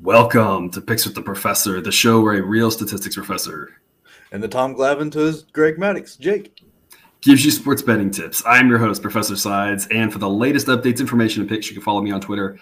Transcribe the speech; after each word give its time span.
Welcome 0.00 0.70
to 0.70 0.80
Picks 0.80 1.04
with 1.04 1.16
the 1.16 1.22
Professor, 1.22 1.80
the 1.80 1.90
show 1.90 2.20
where 2.20 2.38
a 2.38 2.42
real 2.42 2.70
statistics 2.70 3.16
professor 3.16 3.80
and 4.30 4.40
the 4.40 4.46
Tom 4.46 4.76
Glavine 4.76 5.10
to 5.10 5.18
his 5.18 5.42
Greg 5.42 5.76
Maddux, 5.76 6.16
Jake 6.16 6.62
gives 7.20 7.44
you 7.44 7.50
sports 7.50 7.82
betting 7.82 8.12
tips. 8.12 8.40
I'm 8.46 8.68
your 8.68 8.78
host, 8.78 9.02
Professor 9.02 9.34
Sides, 9.34 9.88
and 9.90 10.12
for 10.12 10.20
the 10.20 10.30
latest 10.30 10.68
updates, 10.68 11.00
information, 11.00 11.42
and 11.42 11.50
picks, 11.50 11.66
you 11.66 11.74
can 11.74 11.82
follow 11.82 12.00
me 12.00 12.12
on 12.12 12.20
Twitter 12.20 12.60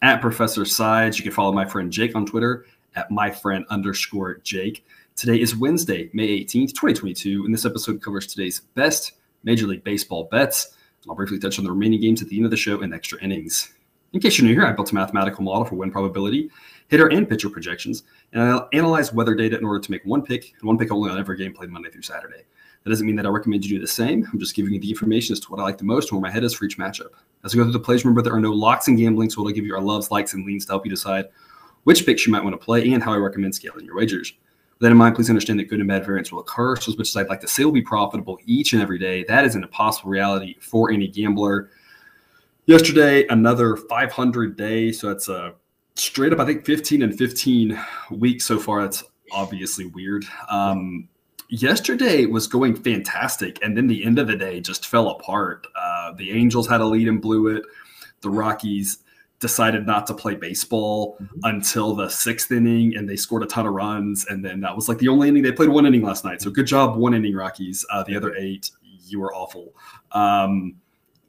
at 0.00 0.22
Professor 0.22 0.64
Sides. 0.64 1.18
You 1.18 1.24
can 1.24 1.32
follow 1.32 1.52
my 1.52 1.66
friend 1.66 1.92
Jake 1.92 2.16
on 2.16 2.24
Twitter 2.24 2.64
at 2.96 3.10
my 3.10 3.30
friend 3.30 3.66
underscore 3.68 4.38
Jake. 4.38 4.86
Today 5.14 5.38
is 5.42 5.54
Wednesday, 5.54 6.08
May 6.14 6.40
18th, 6.42 6.70
2022, 6.70 7.44
and 7.44 7.52
this 7.52 7.66
episode 7.66 8.00
covers 8.00 8.26
today's 8.26 8.60
best 8.74 9.12
Major 9.44 9.66
League 9.66 9.84
Baseball 9.84 10.24
bets. 10.24 10.74
I'll 11.06 11.14
briefly 11.14 11.38
touch 11.38 11.58
on 11.58 11.66
the 11.66 11.70
remaining 11.70 12.00
games 12.00 12.22
at 12.22 12.28
the 12.28 12.36
end 12.36 12.46
of 12.46 12.50
the 12.50 12.56
show 12.56 12.80
and 12.80 12.94
extra 12.94 13.22
innings. 13.22 13.74
In 14.14 14.20
case 14.20 14.38
you're 14.38 14.46
new 14.46 14.54
here, 14.54 14.66
I 14.66 14.72
built 14.72 14.90
a 14.90 14.94
mathematical 14.94 15.44
model 15.44 15.66
for 15.66 15.74
win 15.74 15.90
probability, 15.90 16.50
hitter 16.88 17.06
and 17.08 17.28
pitcher 17.28 17.48
projections, 17.48 18.02
and 18.32 18.42
I 18.42 18.66
analyze 18.72 19.12
weather 19.12 19.34
data 19.34 19.58
in 19.58 19.64
order 19.64 19.80
to 19.80 19.90
make 19.90 20.04
one 20.04 20.22
pick 20.22 20.54
and 20.58 20.66
one 20.66 20.78
pick 20.78 20.90
only 20.90 21.10
on 21.10 21.18
every 21.18 21.36
game 21.36 21.52
played 21.52 21.70
Monday 21.70 21.90
through 21.90 22.02
Saturday. 22.02 22.44
That 22.84 22.90
doesn't 22.90 23.06
mean 23.06 23.16
that 23.16 23.26
I 23.26 23.30
recommend 23.30 23.64
you 23.64 23.76
do 23.76 23.80
the 23.80 23.86
same. 23.86 24.26
I'm 24.32 24.38
just 24.38 24.54
giving 24.54 24.72
you 24.72 24.80
the 24.80 24.88
information 24.88 25.32
as 25.32 25.40
to 25.40 25.50
what 25.50 25.60
I 25.60 25.64
like 25.64 25.78
the 25.78 25.84
most 25.84 26.10
and 26.10 26.20
where 26.20 26.30
my 26.30 26.32
head 26.32 26.44
is 26.44 26.54
for 26.54 26.64
each 26.64 26.78
matchup. 26.78 27.10
As 27.44 27.54
we 27.54 27.58
go 27.58 27.64
through 27.64 27.72
the 27.72 27.80
plays, 27.80 28.04
remember 28.04 28.22
there 28.22 28.34
are 28.34 28.40
no 28.40 28.52
locks 28.52 28.88
in 28.88 28.96
gambling, 28.96 29.30
so 29.30 29.40
it'll 29.40 29.52
give 29.52 29.66
you 29.66 29.74
our 29.74 29.80
loves, 29.80 30.10
likes, 30.10 30.32
and 30.34 30.46
leans 30.46 30.64
to 30.66 30.72
help 30.72 30.84
you 30.84 30.90
decide 30.90 31.26
which 31.84 32.04
picks 32.04 32.26
you 32.26 32.32
might 32.32 32.42
want 32.44 32.52
to 32.52 32.64
play 32.64 32.92
and 32.92 33.02
how 33.02 33.12
I 33.12 33.16
recommend 33.16 33.54
scaling 33.54 33.84
your 33.84 33.96
wagers. 33.96 34.32
With 34.78 34.80
that 34.80 34.92
in 34.92 34.96
mind, 34.96 35.16
please 35.16 35.30
understand 35.30 35.58
that 35.58 35.68
good 35.68 35.80
and 35.80 35.88
bad 35.88 36.04
variance 36.04 36.30
will 36.30 36.40
occur. 36.40 36.76
So, 36.76 36.92
as 36.92 36.98
much 36.98 37.08
as 37.08 37.16
I'd 37.16 37.28
like 37.28 37.40
to 37.40 37.48
say 37.48 37.64
will 37.64 37.72
be 37.72 37.82
profitable 37.82 38.38
each 38.46 38.74
and 38.74 38.82
every 38.82 38.98
day, 38.98 39.24
that 39.24 39.44
is 39.44 39.54
an 39.54 39.62
impossible 39.62 40.10
reality 40.10 40.56
for 40.60 40.90
any 40.90 41.08
gambler. 41.08 41.70
Yesterday, 42.66 43.26
another 43.28 43.76
500 43.76 44.56
day. 44.56 44.92
So 44.92 45.08
that's 45.08 45.28
a 45.28 45.54
straight 45.98 46.32
up, 46.32 46.40
I 46.40 46.44
think 46.44 46.64
15 46.64 47.02
and 47.02 47.16
15 47.16 47.78
weeks 48.10 48.44
so 48.44 48.58
far. 48.58 48.82
That's 48.82 49.04
obviously 49.32 49.86
weird. 49.86 50.24
Um, 50.50 51.08
yesterday 51.50 52.26
was 52.26 52.46
going 52.46 52.76
fantastic. 52.76 53.58
And 53.62 53.76
then 53.76 53.86
the 53.86 54.04
end 54.04 54.18
of 54.18 54.26
the 54.26 54.36
day 54.36 54.60
just 54.60 54.86
fell 54.86 55.10
apart. 55.10 55.66
Uh, 55.76 56.12
the 56.12 56.30
Angels 56.32 56.68
had 56.68 56.80
a 56.80 56.86
lead 56.86 57.08
and 57.08 57.20
blew 57.20 57.48
it. 57.48 57.62
The 58.20 58.30
Rockies 58.30 58.98
decided 59.40 59.86
not 59.86 60.06
to 60.08 60.14
play 60.14 60.34
baseball 60.34 61.16
mm-hmm. 61.22 61.38
until 61.44 61.94
the 61.94 62.08
sixth 62.08 62.50
inning 62.50 62.96
and 62.96 63.08
they 63.08 63.16
scored 63.16 63.42
a 63.42 63.46
ton 63.46 63.66
of 63.66 63.72
runs. 63.72 64.26
And 64.26 64.44
then 64.44 64.60
that 64.60 64.74
was 64.74 64.88
like 64.88 64.98
the 64.98 65.08
only 65.08 65.28
inning 65.28 65.42
they 65.42 65.52
played 65.52 65.68
one 65.68 65.86
inning 65.86 66.02
last 66.02 66.24
night. 66.24 66.42
So 66.42 66.50
good 66.50 66.66
job, 66.66 66.96
one 66.96 67.14
inning, 67.14 67.34
Rockies. 67.34 67.86
Uh, 67.90 68.02
the 68.02 68.16
other 68.16 68.34
eight, 68.36 68.70
you 69.06 69.20
were 69.20 69.32
awful. 69.34 69.74
Um, 70.12 70.76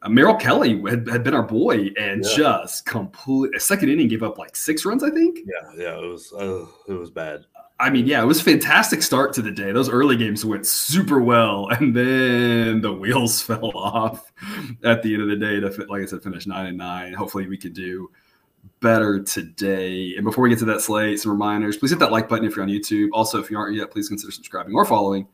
Merrill 0.08 0.36
Kelly 0.36 0.80
had, 0.90 1.08
had, 1.10 1.24
been 1.24 1.34
our 1.34 1.44
boy 1.44 1.90
and 1.98 2.24
yeah. 2.24 2.36
just 2.36 2.86
complete 2.86 3.54
a 3.56 3.60
second 3.60 3.90
inning 3.90 4.08
gave 4.08 4.24
up 4.24 4.38
like 4.38 4.56
six 4.56 4.86
runs, 4.86 5.04
I 5.04 5.10
think. 5.10 5.40
Yeah, 5.40 5.72
yeah, 5.78 5.98
it 5.98 6.08
was 6.08 6.32
uh, 6.32 6.66
it 6.88 6.94
was 6.94 7.12
bad. 7.12 7.46
I 7.82 7.90
mean, 7.90 8.08
yeah, 8.08 8.22
it 8.22 8.26
was 8.26 8.42
a 8.42 8.44
fantastic 8.44 9.02
start 9.02 9.34
to 9.34 9.42
the 9.42 9.52
day. 9.52 9.72
Those 9.72 9.90
early 9.90 10.18
games 10.18 10.44
went 10.46 10.66
super 10.66 11.22
well, 11.22 11.68
and 11.70 11.96
then 11.96 12.82
the 12.82 12.94
wheels 12.94 13.42
fell 13.44 13.72
off 13.76 14.32
at 14.84 15.02
the 15.04 15.14
end 15.14 15.24
of 15.24 15.30
the 15.30 15.36
day. 15.36 15.60
To 15.60 15.86
like 15.90 16.04
I 16.04 16.06
said, 16.06 16.24
finish 16.24 16.48
nine 16.48 16.68
and 16.68 16.78
nine. 16.78 17.14
Hopefully, 17.14 17.48
we 17.48 17.58
can 17.58 17.74
do 17.74 18.10
better 18.80 19.22
today. 19.22 20.14
And 20.16 20.24
before 20.24 20.44
we 20.44 20.50
get 20.50 20.60
to 20.60 20.66
that 20.66 20.82
slate, 20.82 21.20
some 21.20 21.32
reminders: 21.32 21.76
please 21.76 21.92
hit 21.92 22.00
that 22.00 22.12
like 22.12 22.30
button 22.30 22.46
if 22.46 22.56
you're 22.56 22.64
on 22.64 22.70
YouTube. 22.70 23.10
Also, 23.12 23.40
if 23.40 23.52
you 23.52 23.58
aren't 23.58 23.76
yet, 23.76 23.92
please 23.92 24.08
consider 24.08 24.32
subscribing 24.32 24.74
or 24.76 24.86
following 24.86 25.28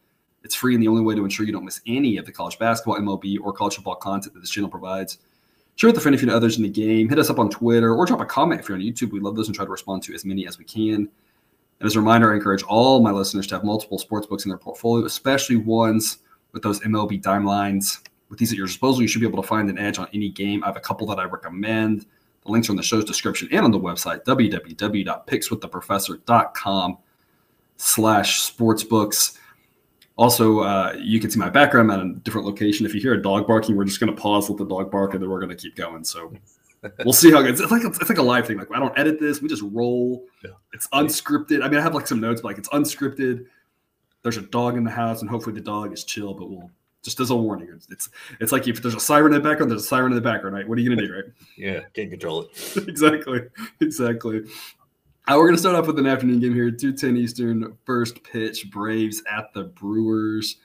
it's 0.45 0.55
free 0.55 0.75
and 0.75 0.81
the 0.81 0.87
only 0.87 1.01
way 1.01 1.15
to 1.15 1.23
ensure 1.23 1.45
you 1.45 1.51
don't 1.51 1.65
miss 1.65 1.81
any 1.87 2.17
of 2.17 2.25
the 2.25 2.31
college 2.31 2.59
basketball, 2.59 2.95
MLB, 2.95 3.37
or 3.41 3.51
college 3.51 3.75
football 3.75 3.95
content 3.95 4.33
that 4.35 4.39
this 4.39 4.51
channel 4.51 4.69
provides. 4.69 5.17
Share 5.75 5.89
with 5.89 5.97
a 5.97 5.99
friend 5.99 6.13
if 6.13 6.21
you 6.21 6.27
know 6.27 6.35
others 6.35 6.57
in 6.57 6.63
the 6.63 6.69
game. 6.69 7.09
Hit 7.09 7.19
us 7.19 7.31
up 7.31 7.39
on 7.39 7.49
Twitter 7.49 7.95
or 7.95 8.05
drop 8.05 8.21
a 8.21 8.25
comment 8.25 8.61
if 8.61 8.69
you're 8.69 8.77
on 8.77 8.83
YouTube. 8.83 9.11
We 9.11 9.19
love 9.19 9.35
those 9.35 9.47
and 9.47 9.55
try 9.55 9.65
to 9.65 9.71
respond 9.71 10.03
to 10.03 10.13
as 10.13 10.23
many 10.23 10.47
as 10.47 10.57
we 10.57 10.63
can. 10.63 10.93
And 10.93 11.09
as 11.81 11.95
a 11.95 11.99
reminder, 11.99 12.31
I 12.31 12.35
encourage 12.35 12.63
all 12.63 13.01
my 13.01 13.11
listeners 13.11 13.47
to 13.47 13.55
have 13.55 13.65
multiple 13.65 13.97
sports 13.97 14.27
books 14.27 14.45
in 14.45 14.49
their 14.49 14.57
portfolio, 14.57 15.05
especially 15.05 15.57
ones 15.57 16.19
with 16.53 16.63
those 16.63 16.79
MLB 16.81 17.21
dime 17.21 17.43
lines. 17.43 17.99
With 18.29 18.39
these 18.39 18.51
at 18.51 18.57
your 18.57 18.67
disposal, 18.67 19.01
you 19.01 19.07
should 19.07 19.21
be 19.21 19.27
able 19.27 19.41
to 19.41 19.47
find 19.47 19.69
an 19.69 19.79
edge 19.79 19.99
on 19.99 20.07
any 20.13 20.29
game. 20.29 20.63
I 20.63 20.67
have 20.67 20.77
a 20.77 20.81
couple 20.81 21.07
that 21.07 21.19
I 21.19 21.25
recommend. 21.25 22.05
The 22.45 22.51
links 22.51 22.69
are 22.69 22.73
in 22.73 22.77
the 22.77 22.83
show's 22.83 23.03
description 23.03 23.49
and 23.51 23.65
on 23.65 23.71
the 23.71 23.79
website, 23.79 24.23
www.pickswiththeprofessor.com 24.25 26.97
slash 27.77 28.51
sportsbooks. 28.51 29.37
Also, 30.17 30.59
uh, 30.59 30.95
you 30.97 31.19
can 31.19 31.29
see 31.29 31.39
my 31.39 31.49
background 31.49 31.91
at 31.91 31.99
a 31.99 32.13
different 32.23 32.47
location. 32.47 32.85
If 32.85 32.93
you 32.95 33.01
hear 33.01 33.13
a 33.13 33.21
dog 33.21 33.47
barking, 33.47 33.75
we're 33.75 33.83
just 33.83 33.99
going 33.99 34.15
to 34.15 34.21
pause, 34.21 34.49
let 34.49 34.57
the 34.57 34.65
dog 34.65 34.89
bark, 34.89 35.13
and 35.13 35.21
then 35.21 35.29
we're 35.29 35.39
going 35.39 35.49
to 35.49 35.55
keep 35.55 35.75
going. 35.75 36.05
So 36.05 36.31
we'll 37.03 37.13
see 37.13 37.31
how 37.31 37.39
it 37.39 37.47
goes. 37.47 37.59
It's 37.59 37.71
like 37.71 37.83
it's 37.83 38.09
like 38.09 38.17
a 38.17 38.23
live 38.23 38.47
thing. 38.47 38.57
Like 38.57 38.69
I 38.73 38.79
don't 38.79 38.97
edit 38.97 39.19
this; 39.19 39.41
we 39.41 39.49
just 39.49 39.63
roll. 39.63 40.25
Yeah. 40.43 40.51
It's 40.73 40.87
unscripted. 40.89 41.63
I 41.63 41.67
mean, 41.67 41.79
I 41.79 41.83
have 41.83 41.95
like 41.95 42.07
some 42.07 42.21
notes, 42.21 42.41
but 42.41 42.49
like 42.49 42.57
it's 42.57 42.69
unscripted. 42.69 43.45
There's 44.23 44.37
a 44.37 44.41
dog 44.41 44.77
in 44.77 44.83
the 44.83 44.91
house, 44.91 45.21
and 45.21 45.29
hopefully 45.29 45.53
the 45.53 45.61
dog 45.61 45.91
is 45.91 46.05
chill. 46.05 46.33
But 46.33 46.49
we'll 46.49 46.71
just 47.05 47.19
as 47.19 47.29
a 47.29 47.35
warning, 47.35 47.69
it's 47.71 47.87
it's, 47.91 48.09
it's 48.39 48.51
like 48.51 48.67
if 48.67 48.81
there's 48.81 48.95
a 48.95 48.99
siren 48.99 49.33
in 49.33 49.41
the 49.41 49.47
background, 49.47 49.69
there's 49.69 49.83
a 49.83 49.87
siren 49.87 50.11
in 50.11 50.15
the 50.15 50.21
background, 50.21 50.55
right? 50.55 50.67
What 50.67 50.77
are 50.77 50.81
you 50.81 50.89
gonna 50.89 51.07
do, 51.07 51.13
right? 51.13 51.25
Yeah, 51.55 51.81
can't 51.93 52.09
control 52.09 52.41
it. 52.41 52.87
exactly, 52.87 53.41
exactly. 53.79 54.43
Uh, 55.27 55.33
we're 55.37 55.47
going 55.47 55.55
to 55.55 55.59
start 55.59 55.75
off 55.75 55.87
with 55.87 55.97
an 55.97 56.05
afternoon 56.05 56.39
game 56.39 56.53
here, 56.53 56.69
210 56.69 57.17
Eastern, 57.17 57.77
first 57.83 58.23
pitch, 58.23 58.69
Braves 58.69 59.23
at 59.31 59.51
the 59.53 59.63
Brewers. 59.63 60.57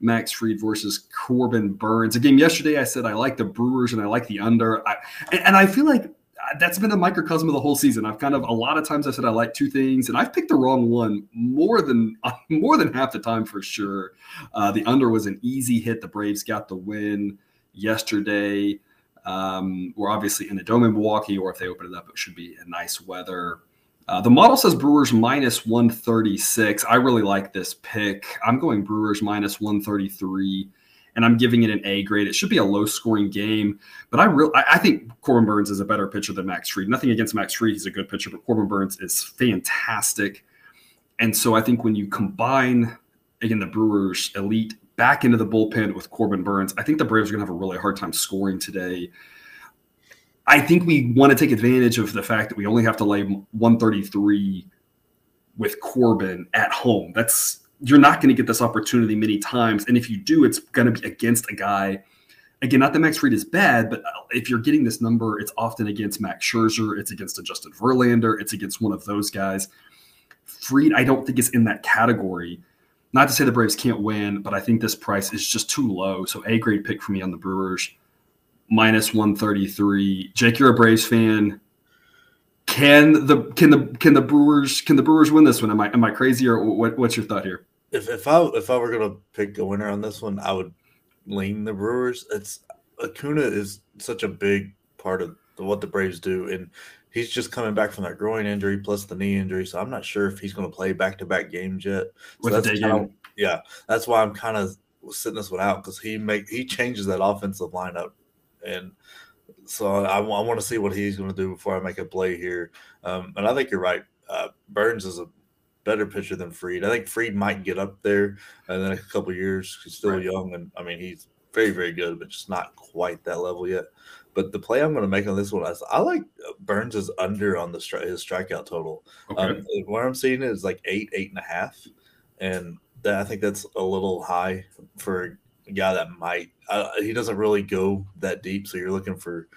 Max 0.00 0.30
Fried 0.30 0.60
versus 0.60 1.08
Corbin 1.16 1.72
Burnes. 1.72 2.14
A 2.14 2.20
game 2.20 2.38
yesterday, 2.38 2.78
I 2.78 2.84
said 2.84 3.06
I 3.06 3.14
like 3.14 3.36
the 3.36 3.44
Brewers 3.44 3.92
and 3.92 4.02
I 4.02 4.06
like 4.06 4.26
the 4.26 4.38
under. 4.38 4.86
I, 4.86 4.96
and, 5.32 5.40
and, 5.40 5.56
I 5.56 5.66
feel 5.66 5.86
like 5.86 6.10
that's 6.58 6.78
been 6.78 6.92
a 6.92 6.96
microcosm 6.96 7.48
of 7.48 7.54
the 7.54 7.60
whole 7.60 7.74
season. 7.76 8.04
I've 8.04 8.18
kind 8.18 8.34
of 8.34 8.42
a 8.42 8.52
lot 8.52 8.76
of 8.76 8.86
times 8.86 9.06
I 9.06 9.12
said 9.12 9.24
I 9.24 9.30
like 9.30 9.54
two 9.54 9.70
things, 9.70 10.08
and 10.08 10.18
I've 10.18 10.32
picked 10.32 10.50
the 10.50 10.56
wrong 10.56 10.90
one 10.90 11.26
more 11.32 11.80
than 11.80 12.16
more 12.50 12.76
than 12.76 12.92
half 12.92 13.12
the 13.12 13.18
time 13.18 13.44
for 13.44 13.62
sure. 13.62 14.12
Uh, 14.52 14.70
the 14.70 14.84
under 14.84 15.08
was 15.08 15.26
an 15.26 15.38
easy 15.42 15.80
hit. 15.80 16.00
The 16.00 16.08
Braves 16.08 16.42
got 16.42 16.68
the 16.68 16.76
win 16.76 17.38
yesterday. 17.72 18.78
Um, 19.24 19.94
we're 19.96 20.10
obviously 20.10 20.50
in 20.50 20.56
the 20.56 20.64
dome 20.64 20.84
in 20.84 20.92
Milwaukee, 20.92 21.38
or 21.38 21.50
if 21.50 21.58
they 21.58 21.68
open 21.68 21.86
it 21.86 21.96
up, 21.96 22.10
it 22.10 22.18
should 22.18 22.34
be 22.34 22.56
a 22.60 22.68
nice 22.68 23.00
weather. 23.00 23.60
Uh, 24.06 24.20
the 24.20 24.30
model 24.30 24.56
says 24.56 24.74
Brewers 24.74 25.12
minus 25.12 25.64
136. 25.64 26.84
I 26.84 26.96
really 26.96 27.22
like 27.22 27.52
this 27.52 27.74
pick. 27.82 28.26
I'm 28.46 28.58
going 28.58 28.82
Brewers 28.82 29.22
minus 29.22 29.60
133, 29.60 30.68
and 31.16 31.24
I'm 31.24 31.38
giving 31.38 31.62
it 31.62 31.70
an 31.70 31.80
A 31.84 32.02
grade. 32.02 32.28
It 32.28 32.34
should 32.34 32.50
be 32.50 32.58
a 32.58 32.64
low 32.64 32.84
scoring 32.84 33.30
game, 33.30 33.78
but 34.10 34.20
I 34.20 34.24
really 34.24 34.52
I, 34.54 34.64
I 34.72 34.78
think 34.78 35.10
Corbin 35.22 35.46
Burnes 35.46 35.70
is 35.70 35.80
a 35.80 35.86
better 35.86 36.06
pitcher 36.06 36.34
than 36.34 36.44
Max 36.46 36.68
Fried. 36.68 36.88
Nothing 36.88 37.10
against 37.10 37.34
Max 37.34 37.54
Fried, 37.54 37.72
he's 37.72 37.86
a 37.86 37.90
good 37.90 38.08
pitcher, 38.08 38.28
but 38.28 38.44
Corbin 38.44 38.68
Burnes 38.68 39.00
is 39.00 39.22
fantastic. 39.22 40.44
And 41.18 41.34
so 41.34 41.54
I 41.54 41.62
think 41.62 41.82
when 41.82 41.94
you 41.94 42.06
combine 42.06 42.98
again 43.40 43.58
the 43.58 43.66
Brewers 43.66 44.32
elite 44.36 44.74
back 44.96 45.24
into 45.24 45.38
the 45.38 45.46
bullpen 45.46 45.94
with 45.94 46.10
Corbin 46.10 46.42
Burnes, 46.42 46.74
I 46.76 46.82
think 46.82 46.98
the 46.98 47.06
Braves 47.06 47.30
are 47.30 47.32
going 47.32 47.40
to 47.40 47.46
have 47.46 47.54
a 47.54 47.58
really 47.58 47.78
hard 47.78 47.96
time 47.96 48.12
scoring 48.12 48.58
today. 48.58 49.10
I 50.46 50.60
think 50.60 50.84
we 50.84 51.12
want 51.12 51.30
to 51.30 51.38
take 51.38 51.52
advantage 51.52 51.98
of 51.98 52.12
the 52.12 52.22
fact 52.22 52.50
that 52.50 52.58
we 52.58 52.66
only 52.66 52.84
have 52.84 52.96
to 52.98 53.04
lay 53.04 53.22
133 53.22 54.66
with 55.56 55.80
Corbin 55.80 56.46
at 56.52 56.70
home. 56.72 57.12
That's 57.14 57.60
you're 57.80 57.98
not 57.98 58.20
going 58.20 58.28
to 58.28 58.34
get 58.34 58.46
this 58.46 58.62
opportunity 58.62 59.14
many 59.14 59.38
times, 59.38 59.84
and 59.88 59.96
if 59.96 60.08
you 60.08 60.16
do, 60.16 60.44
it's 60.44 60.58
going 60.58 60.92
to 60.92 61.00
be 61.00 61.06
against 61.06 61.50
a 61.50 61.54
guy. 61.54 62.02
Again, 62.62 62.80
not 62.80 62.92
that 62.92 63.00
Max 63.00 63.18
Fried 63.18 63.32
is 63.32 63.44
bad, 63.44 63.90
but 63.90 64.00
uh, 64.00 64.10
if 64.30 64.48
you're 64.48 64.60
getting 64.60 64.84
this 64.84 65.00
number, 65.00 65.38
it's 65.38 65.52
often 65.58 65.88
against 65.88 66.20
Max 66.20 66.46
Scherzer, 66.46 66.98
it's 66.98 67.10
against 67.10 67.38
a 67.38 67.42
Justin 67.42 67.72
Verlander, 67.72 68.40
it's 68.40 68.52
against 68.52 68.80
one 68.80 68.92
of 68.92 69.04
those 69.04 69.30
guys. 69.30 69.68
Fried, 70.44 70.92
I 70.94 71.04
don't 71.04 71.26
think 71.26 71.38
is 71.38 71.50
in 71.50 71.64
that 71.64 71.82
category. 71.82 72.60
Not 73.12 73.28
to 73.28 73.34
say 73.34 73.44
the 73.44 73.52
Braves 73.52 73.76
can't 73.76 74.00
win, 74.00 74.40
but 74.40 74.54
I 74.54 74.60
think 74.60 74.80
this 74.80 74.94
price 74.94 75.32
is 75.32 75.46
just 75.46 75.68
too 75.68 75.90
low. 75.90 76.24
So 76.24 76.44
a 76.46 76.58
grade 76.58 76.84
pick 76.84 77.02
for 77.02 77.12
me 77.12 77.22
on 77.22 77.30
the 77.30 77.36
Brewers 77.36 77.90
minus 78.70 79.14
133. 79.14 80.32
Jake, 80.34 80.58
you're 80.58 80.70
a 80.70 80.74
Braves 80.74 81.06
fan. 81.06 81.60
Can 82.66 83.26
the 83.26 83.44
can 83.56 83.70
the 83.70 83.86
can 83.98 84.14
the 84.14 84.22
Brewers 84.22 84.80
can 84.80 84.96
the 84.96 85.02
Brewers 85.02 85.30
win 85.30 85.44
this 85.44 85.60
one? 85.60 85.70
Am 85.70 85.80
I 85.80 85.88
am 85.92 86.02
I 86.02 86.10
crazy 86.10 86.48
or 86.48 86.64
what, 86.64 86.98
what's 86.98 87.16
your 87.16 87.26
thought 87.26 87.44
here? 87.44 87.66
If 87.92 88.08
if 88.08 88.26
I 88.26 88.42
if 88.54 88.70
I 88.70 88.76
were 88.78 88.90
gonna 88.90 89.16
pick 89.32 89.58
a 89.58 89.64
winner 89.64 89.88
on 89.88 90.00
this 90.00 90.22
one, 90.22 90.38
I 90.40 90.52
would 90.52 90.72
lean 91.26 91.64
the 91.64 91.74
Brewers. 91.74 92.26
It's 92.32 92.60
Acuna 93.02 93.42
is 93.42 93.80
such 93.98 94.22
a 94.22 94.28
big 94.28 94.74
part 94.96 95.20
of 95.22 95.36
what 95.58 95.80
the 95.80 95.86
Braves 95.86 96.18
do, 96.20 96.48
and 96.48 96.70
he's 97.10 97.30
just 97.30 97.52
coming 97.52 97.74
back 97.74 97.92
from 97.92 98.04
that 98.04 98.18
groin 98.18 98.46
injury 98.46 98.78
plus 98.78 99.04
the 99.04 99.14
knee 99.14 99.36
injury. 99.36 99.66
So 99.66 99.78
I'm 99.78 99.90
not 99.90 100.04
sure 100.04 100.26
if 100.26 100.38
he's 100.38 100.52
going 100.52 100.68
to 100.68 100.74
play 100.74 100.92
back 100.92 101.18
to 101.18 101.26
back 101.26 101.50
games 101.50 101.84
yet. 101.84 102.06
So 102.42 102.50
With 102.50 102.64
that's 102.64 102.80
kind 102.80 103.10
yeah, 103.36 103.60
that's 103.88 104.06
why 104.06 104.22
I'm 104.22 104.34
kind 104.34 104.56
of 104.56 104.76
sitting 105.10 105.36
this 105.36 105.50
one 105.50 105.60
out 105.60 105.82
because 105.82 105.98
he 105.98 106.18
make 106.18 106.48
he 106.48 106.64
changes 106.64 107.06
that 107.06 107.22
offensive 107.22 107.70
lineup 107.70 108.12
and 108.64 108.92
so 109.66 110.04
I, 110.04 110.18
I 110.18 110.20
want 110.20 110.58
to 110.60 110.66
see 110.66 110.78
what 110.78 110.94
he's 110.94 111.16
going 111.16 111.30
to 111.30 111.36
do 111.36 111.54
before 111.54 111.76
I 111.76 111.80
make 111.80 111.98
a 111.98 112.04
play 112.04 112.36
here. 112.36 112.70
Um, 113.02 113.32
and 113.36 113.46
I 113.46 113.54
think 113.54 113.70
you're 113.70 113.80
right. 113.80 114.02
Uh, 114.28 114.48
Burnes 114.68 115.04
is 115.04 115.18
a 115.18 115.26
better 115.84 116.06
pitcher 116.06 116.36
than 116.36 116.50
Fried. 116.50 116.84
I 116.84 116.90
think 116.90 117.06
Fried 117.06 117.34
might 117.34 117.62
get 117.62 117.78
up 117.78 118.00
there 118.02 118.38
in 118.68 118.80
the 118.80 118.88
next 118.88 119.10
couple 119.10 119.32
years. 119.34 119.78
He's 119.84 119.94
still 119.94 120.12
right. 120.12 120.22
young, 120.22 120.54
and 120.54 120.70
I 120.76 120.82
mean 120.82 120.98
he's 120.98 121.28
very 121.52 121.70
very 121.70 121.92
good, 121.92 122.18
but 122.18 122.28
just 122.28 122.48
not 122.48 122.74
quite 122.76 123.22
that 123.24 123.40
level 123.40 123.68
yet. 123.68 123.84
But 124.34 124.50
the 124.50 124.58
play 124.58 124.82
I'm 124.82 124.92
going 124.92 125.02
to 125.02 125.08
make 125.08 125.28
on 125.28 125.36
this 125.36 125.52
one 125.52 125.70
is 125.70 125.82
I 125.90 126.00
like 126.00 126.22
Burnes 126.60 126.96
is 126.96 127.10
under 127.18 127.56
on 127.56 127.70
the 127.70 127.78
stri- 127.78 128.06
his 128.06 128.24
strikeout 128.24 128.66
total. 128.66 129.04
Okay. 129.30 129.42
Um, 129.42 129.64
where 129.86 130.06
I'm 130.06 130.14
seeing 130.14 130.42
it 130.42 130.50
is 130.50 130.64
like 130.64 130.80
eight, 130.86 131.10
eight 131.12 131.30
and 131.30 131.38
a 131.38 131.42
half, 131.42 131.76
and 132.38 132.78
that, 133.02 133.20
I 133.20 133.24
think 133.24 133.40
that's 133.40 133.64
a 133.76 133.82
little 133.82 134.22
high 134.22 134.64
for 134.98 135.38
a 135.66 135.72
guy 135.72 135.94
that 135.94 136.10
might. 136.10 136.50
Uh, 136.68 136.90
he 137.00 137.12
doesn't 137.12 137.36
really 137.36 137.62
go 137.62 138.04
that 138.20 138.42
deep, 138.42 138.66
so 138.66 138.76
you're 138.76 138.90
looking 138.90 139.16
for 139.16 139.48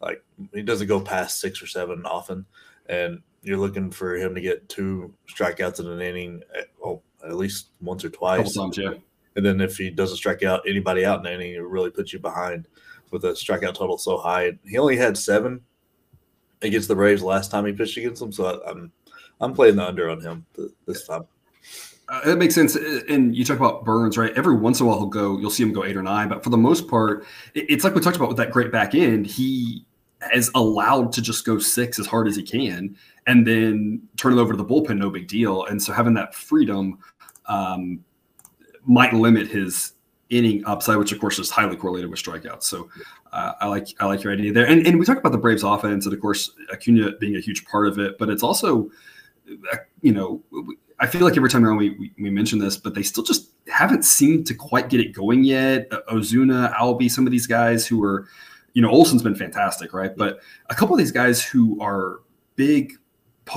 like 0.00 0.22
he 0.52 0.62
doesn't 0.62 0.88
go 0.88 1.00
past 1.00 1.40
six 1.40 1.62
or 1.62 1.66
seven 1.66 2.04
often, 2.04 2.44
and 2.88 3.22
you're 3.42 3.58
looking 3.58 3.90
for 3.90 4.16
him 4.16 4.34
to 4.34 4.40
get 4.40 4.68
two 4.68 5.12
strikeouts 5.28 5.80
in 5.80 5.86
an 5.86 6.00
inning, 6.00 6.42
at, 6.58 6.68
oh, 6.84 7.02
at 7.24 7.36
least 7.36 7.68
once 7.80 8.04
or 8.04 8.10
twice. 8.10 8.54
Times, 8.54 8.78
yeah. 8.78 8.94
And 9.36 9.44
then 9.44 9.60
if 9.60 9.76
he 9.76 9.90
doesn't 9.90 10.16
strike 10.16 10.42
out 10.42 10.62
anybody 10.66 11.04
out 11.04 11.20
in 11.20 11.26
an 11.26 11.34
inning, 11.34 11.54
it 11.54 11.62
really 11.62 11.90
puts 11.90 12.12
you 12.12 12.18
behind 12.18 12.68
with 13.10 13.24
a 13.24 13.32
strikeout 13.32 13.74
total 13.74 13.98
so 13.98 14.16
high. 14.16 14.52
He 14.64 14.78
only 14.78 14.96
had 14.96 15.18
seven 15.18 15.60
against 16.62 16.88
the 16.88 16.94
Braves 16.94 17.22
last 17.22 17.50
time 17.50 17.66
he 17.66 17.72
pitched 17.72 17.96
against 17.96 18.20
them, 18.20 18.32
so 18.32 18.46
I, 18.46 18.70
I'm 18.70 18.92
I'm 19.40 19.52
playing 19.52 19.76
the 19.76 19.86
under 19.86 20.08
on 20.08 20.20
him 20.20 20.46
this 20.86 21.06
time. 21.06 21.24
Uh, 22.14 22.24
that 22.24 22.38
makes 22.38 22.54
sense. 22.54 22.76
And 22.76 23.34
you 23.34 23.44
talk 23.44 23.56
about 23.56 23.84
Burnes, 23.84 24.16
right? 24.16 24.32
Every 24.36 24.54
once 24.54 24.78
in 24.78 24.86
a 24.86 24.88
while 24.88 24.98
he'll 24.98 25.06
go, 25.06 25.36
you'll 25.38 25.50
see 25.50 25.64
him 25.64 25.72
go 25.72 25.84
eight 25.84 25.96
or 25.96 26.02
nine, 26.02 26.28
but 26.28 26.44
for 26.44 26.50
the 26.50 26.56
most 26.56 26.86
part, 26.86 27.26
it's 27.54 27.82
like 27.82 27.94
we 27.94 28.00
talked 28.00 28.16
about 28.16 28.28
with 28.28 28.36
that 28.36 28.52
great 28.52 28.70
back 28.70 28.94
end. 28.94 29.26
He 29.26 29.84
is 30.32 30.50
allowed 30.54 31.12
to 31.12 31.22
just 31.22 31.44
go 31.44 31.58
six 31.58 31.98
as 31.98 32.06
hard 32.06 32.28
as 32.28 32.36
he 32.36 32.42
can 32.42 32.96
and 33.26 33.44
then 33.44 34.00
turn 34.16 34.32
it 34.32 34.40
over 34.40 34.52
to 34.52 34.56
the 34.56 34.64
bullpen, 34.64 34.98
no 34.98 35.10
big 35.10 35.26
deal. 35.26 35.64
And 35.64 35.82
so 35.82 35.92
having 35.92 36.14
that 36.14 36.34
freedom 36.34 36.98
um, 37.46 38.04
might 38.84 39.12
limit 39.12 39.48
his 39.48 39.94
inning 40.30 40.64
upside, 40.66 40.96
which 40.98 41.10
of 41.10 41.20
course 41.20 41.40
is 41.40 41.50
highly 41.50 41.76
correlated 41.76 42.10
with 42.10 42.22
strikeouts. 42.22 42.62
So 42.62 42.88
uh, 43.32 43.54
I 43.60 43.66
like 43.66 43.88
I 43.98 44.06
like 44.06 44.22
your 44.22 44.32
idea 44.32 44.52
there. 44.52 44.66
And, 44.66 44.86
and 44.86 45.00
we 45.00 45.04
talked 45.04 45.18
about 45.18 45.32
the 45.32 45.38
Braves 45.38 45.64
offense, 45.64 46.06
and 46.06 46.14
of 46.14 46.20
course 46.20 46.52
Acuna 46.72 47.12
being 47.18 47.34
a 47.34 47.40
huge 47.40 47.64
part 47.64 47.88
of 47.88 47.98
it, 47.98 48.18
but 48.18 48.28
it's 48.28 48.44
also 48.44 48.88
uh, 49.72 49.78
you 50.00 50.12
know 50.12 50.42
I 51.04 51.06
feel 51.06 51.20
like 51.20 51.36
every 51.36 51.50
time 51.50 51.66
around 51.66 51.76
we, 51.76 51.90
we, 51.90 52.12
we 52.18 52.30
mention 52.30 52.58
this, 52.58 52.78
but 52.78 52.94
they 52.94 53.02
still 53.02 53.22
just 53.22 53.50
haven't 53.68 54.06
seemed 54.06 54.46
to 54.46 54.54
quite 54.54 54.88
get 54.88 55.00
it 55.00 55.12
going 55.12 55.44
yet. 55.44 55.90
Ozuna, 56.08 56.72
Albi, 56.72 57.10
some 57.10 57.26
of 57.26 57.30
these 57.30 57.46
guys 57.46 57.86
who 57.86 58.02
are, 58.02 58.26
you 58.72 58.80
know, 58.80 58.88
Olson's 58.88 59.22
been 59.22 59.34
fantastic, 59.34 59.92
right? 59.92 60.16
But 60.16 60.40
a 60.70 60.74
couple 60.74 60.94
of 60.94 60.98
these 60.98 61.12
guys 61.12 61.44
who 61.44 61.78
are 61.82 62.20
big 62.56 62.94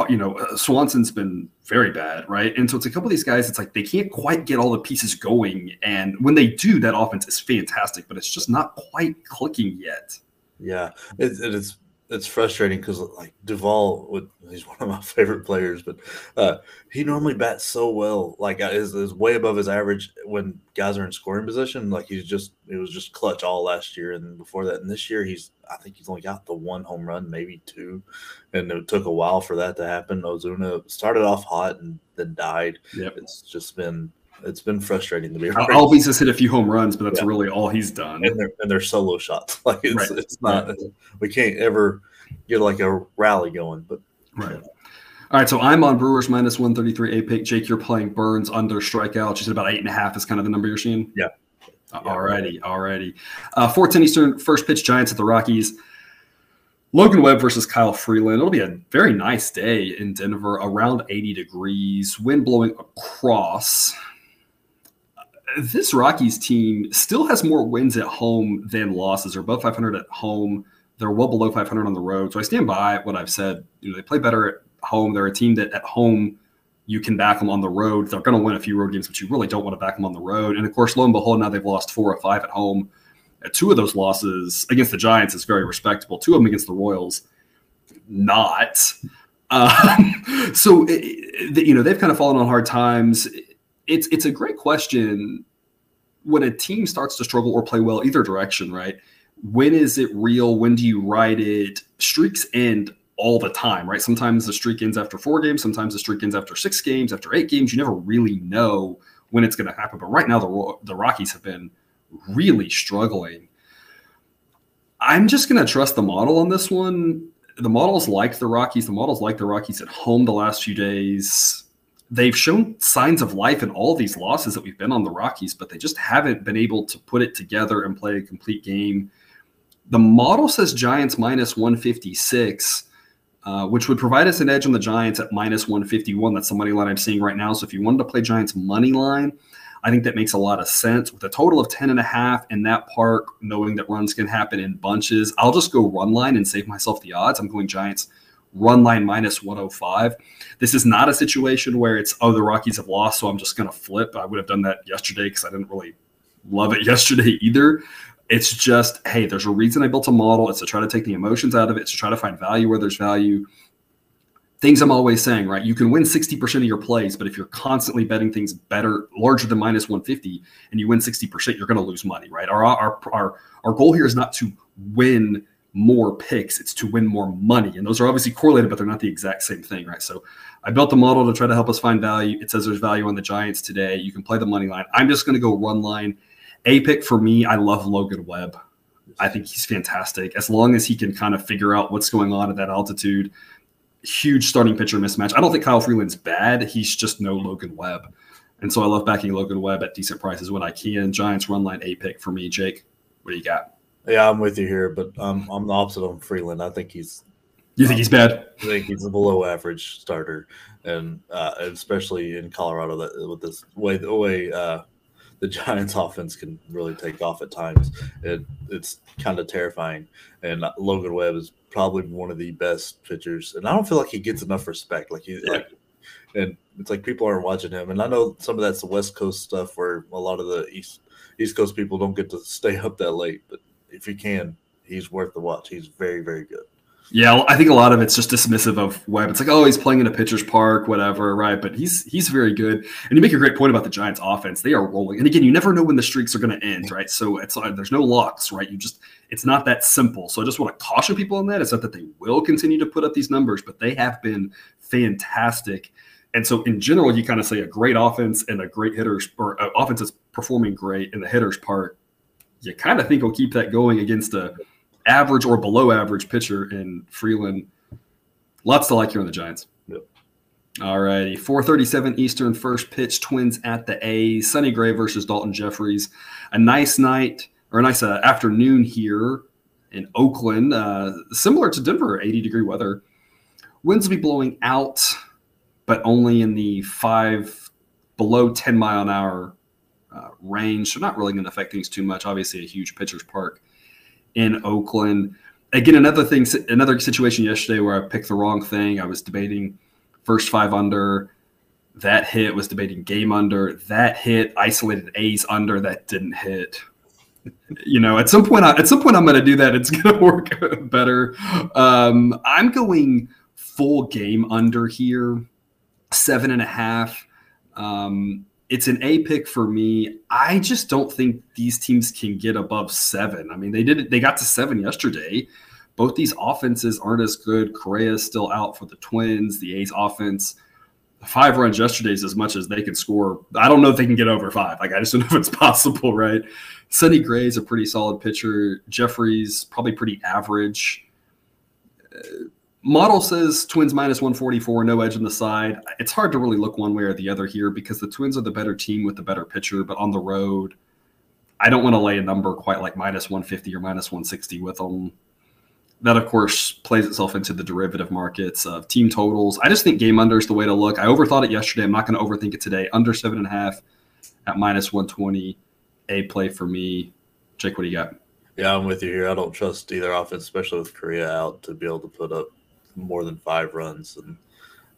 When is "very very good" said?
235.88-236.64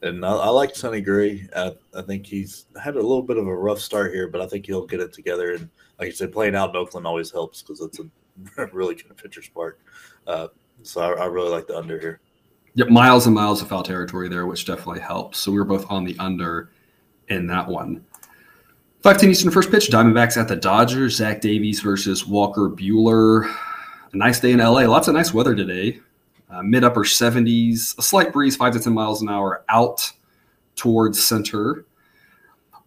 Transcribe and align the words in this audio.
and 0.01 0.25
I, 0.25 0.31
I 0.31 0.49
like 0.49 0.75
Sonny 0.75 1.01
Gray. 1.01 1.47
I, 1.55 1.75
I, 1.93 2.01
think 2.01 2.25
he's 2.25 2.65
had 2.81 2.95
a 2.95 3.01
little 3.01 3.21
bit 3.21 3.37
of 3.37 3.47
a 3.47 3.55
rough 3.55 3.79
start 3.79 4.13
here, 4.13 4.29
but 4.29 4.39
I 4.39 4.47
think 4.47 4.65
he'll 4.65 4.85
get 4.85 5.01
it 5.01 5.11
together. 5.11 5.53
And 5.53 5.69
like 5.99 6.07
you 6.07 6.11
said, 6.13 6.31
playing 6.31 6.55
out 6.55 6.69
in 6.69 6.77
Oakland 6.77 7.05
always 7.05 7.31
helps 7.31 7.61
because 7.61 7.81
it's 7.81 7.99
a 7.99 8.67
really 8.73 8.95
good 8.95 9.15
pitcher's 9.17 9.49
park. 9.49 9.81
Uh, 10.25 10.47
so 10.83 11.01
I, 11.01 11.23
I, 11.23 11.25
really 11.25 11.49
like 11.49 11.67
the 11.67 11.77
under 11.77 11.99
here. 11.99 12.21
Yep, 12.75 12.89
miles 12.89 13.25
and 13.25 13.35
miles 13.35 13.61
of 13.61 13.67
foul 13.67 13.83
territory 13.83 14.29
there, 14.29 14.45
which 14.45 14.65
definitely 14.65 15.01
helps. 15.01 15.39
So 15.39 15.51
we 15.51 15.59
are 15.59 15.65
both 15.65 15.85
on 15.89 16.05
the 16.05 16.15
under 16.17 16.71
in 17.27 17.47
that 17.47 17.67
one. 17.67 18.05
510 19.01 19.29
Eastern 19.31 19.51
first 19.51 19.71
pitch, 19.71 19.89
Diamondbacks 19.89 20.37
at 20.37 20.47
the 20.47 20.55
Dodgers. 20.55 21.15
Zach 21.15 21.41
Davies 21.41 21.81
versus 21.81 22.25
Walker 22.25 22.69
Buehler. 22.69 23.53
A 24.13 24.17
nice 24.17 24.39
day 24.39 24.51
in 24.51 24.59
LA. 24.59 24.81
Lots 24.81 25.07
of 25.07 25.15
nice 25.15 25.33
weather 25.33 25.55
today 25.55 25.99
uh, 26.49 26.61
mid 26.63 26.83
upper 26.83 27.03
70s, 27.03 27.97
a 27.97 28.01
slight 28.01 28.33
breeze, 28.33 28.55
five 28.55 28.73
to 28.73 28.79
10 28.79 28.93
miles 28.93 29.21
an 29.21 29.29
hour 29.29 29.63
out 29.69 30.11
towards 30.75 31.23
center. 31.23 31.85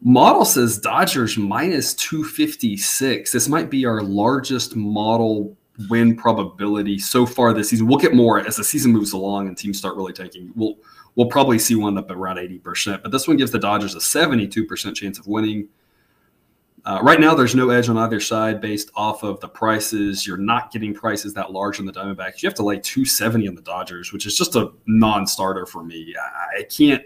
Model 0.00 0.44
says 0.44 0.78
Dodgers 0.78 1.38
minus 1.38 1.94
256. 1.94 3.30
This 3.30 3.48
might 3.48 3.70
be 3.70 3.86
our 3.86 4.02
largest 4.02 4.74
model 4.74 5.56
win 5.88 6.16
probability 6.16 6.98
so 6.98 7.24
far 7.24 7.52
this 7.52 7.70
season. 7.70 7.86
We'll 7.86 7.98
get 7.98 8.14
more 8.14 8.40
as 8.40 8.56
the 8.56 8.64
season 8.64 8.92
moves 8.92 9.12
along 9.12 9.48
and 9.48 9.56
teams 9.56 9.78
start 9.78 9.96
really 9.96 10.12
taking. 10.12 10.50
We'll 10.56 10.76
we'll 11.14 11.28
probably 11.28 11.58
see 11.58 11.74
one 11.76 11.98
up 11.98 12.10
around 12.10 12.36
80%, 12.36 13.02
but 13.02 13.12
this 13.12 13.28
one 13.28 13.36
gives 13.36 13.50
the 13.50 13.58
Dodgers 13.58 13.94
a 13.94 13.98
72% 13.98 14.94
chance 14.94 15.18
of 15.18 15.26
winning. 15.26 15.68
Uh, 16.84 16.98
right 17.02 17.20
now, 17.20 17.34
there's 17.34 17.54
no 17.54 17.70
edge 17.70 17.88
on 17.88 17.96
either 17.96 18.18
side 18.18 18.60
based 18.60 18.90
off 18.96 19.22
of 19.22 19.38
the 19.40 19.48
prices. 19.48 20.26
You're 20.26 20.36
not 20.36 20.72
getting 20.72 20.92
prices 20.92 21.32
that 21.34 21.52
large 21.52 21.78
on 21.78 21.86
the 21.86 21.92
Diamondbacks. 21.92 22.42
You 22.42 22.48
have 22.48 22.56
to 22.56 22.64
lay 22.64 22.78
270 22.78 23.46
on 23.46 23.54
the 23.54 23.62
Dodgers, 23.62 24.12
which 24.12 24.26
is 24.26 24.36
just 24.36 24.56
a 24.56 24.72
non-starter 24.86 25.66
for 25.66 25.84
me. 25.84 26.14
I, 26.20 26.60
I 26.60 26.62
can't 26.64 27.04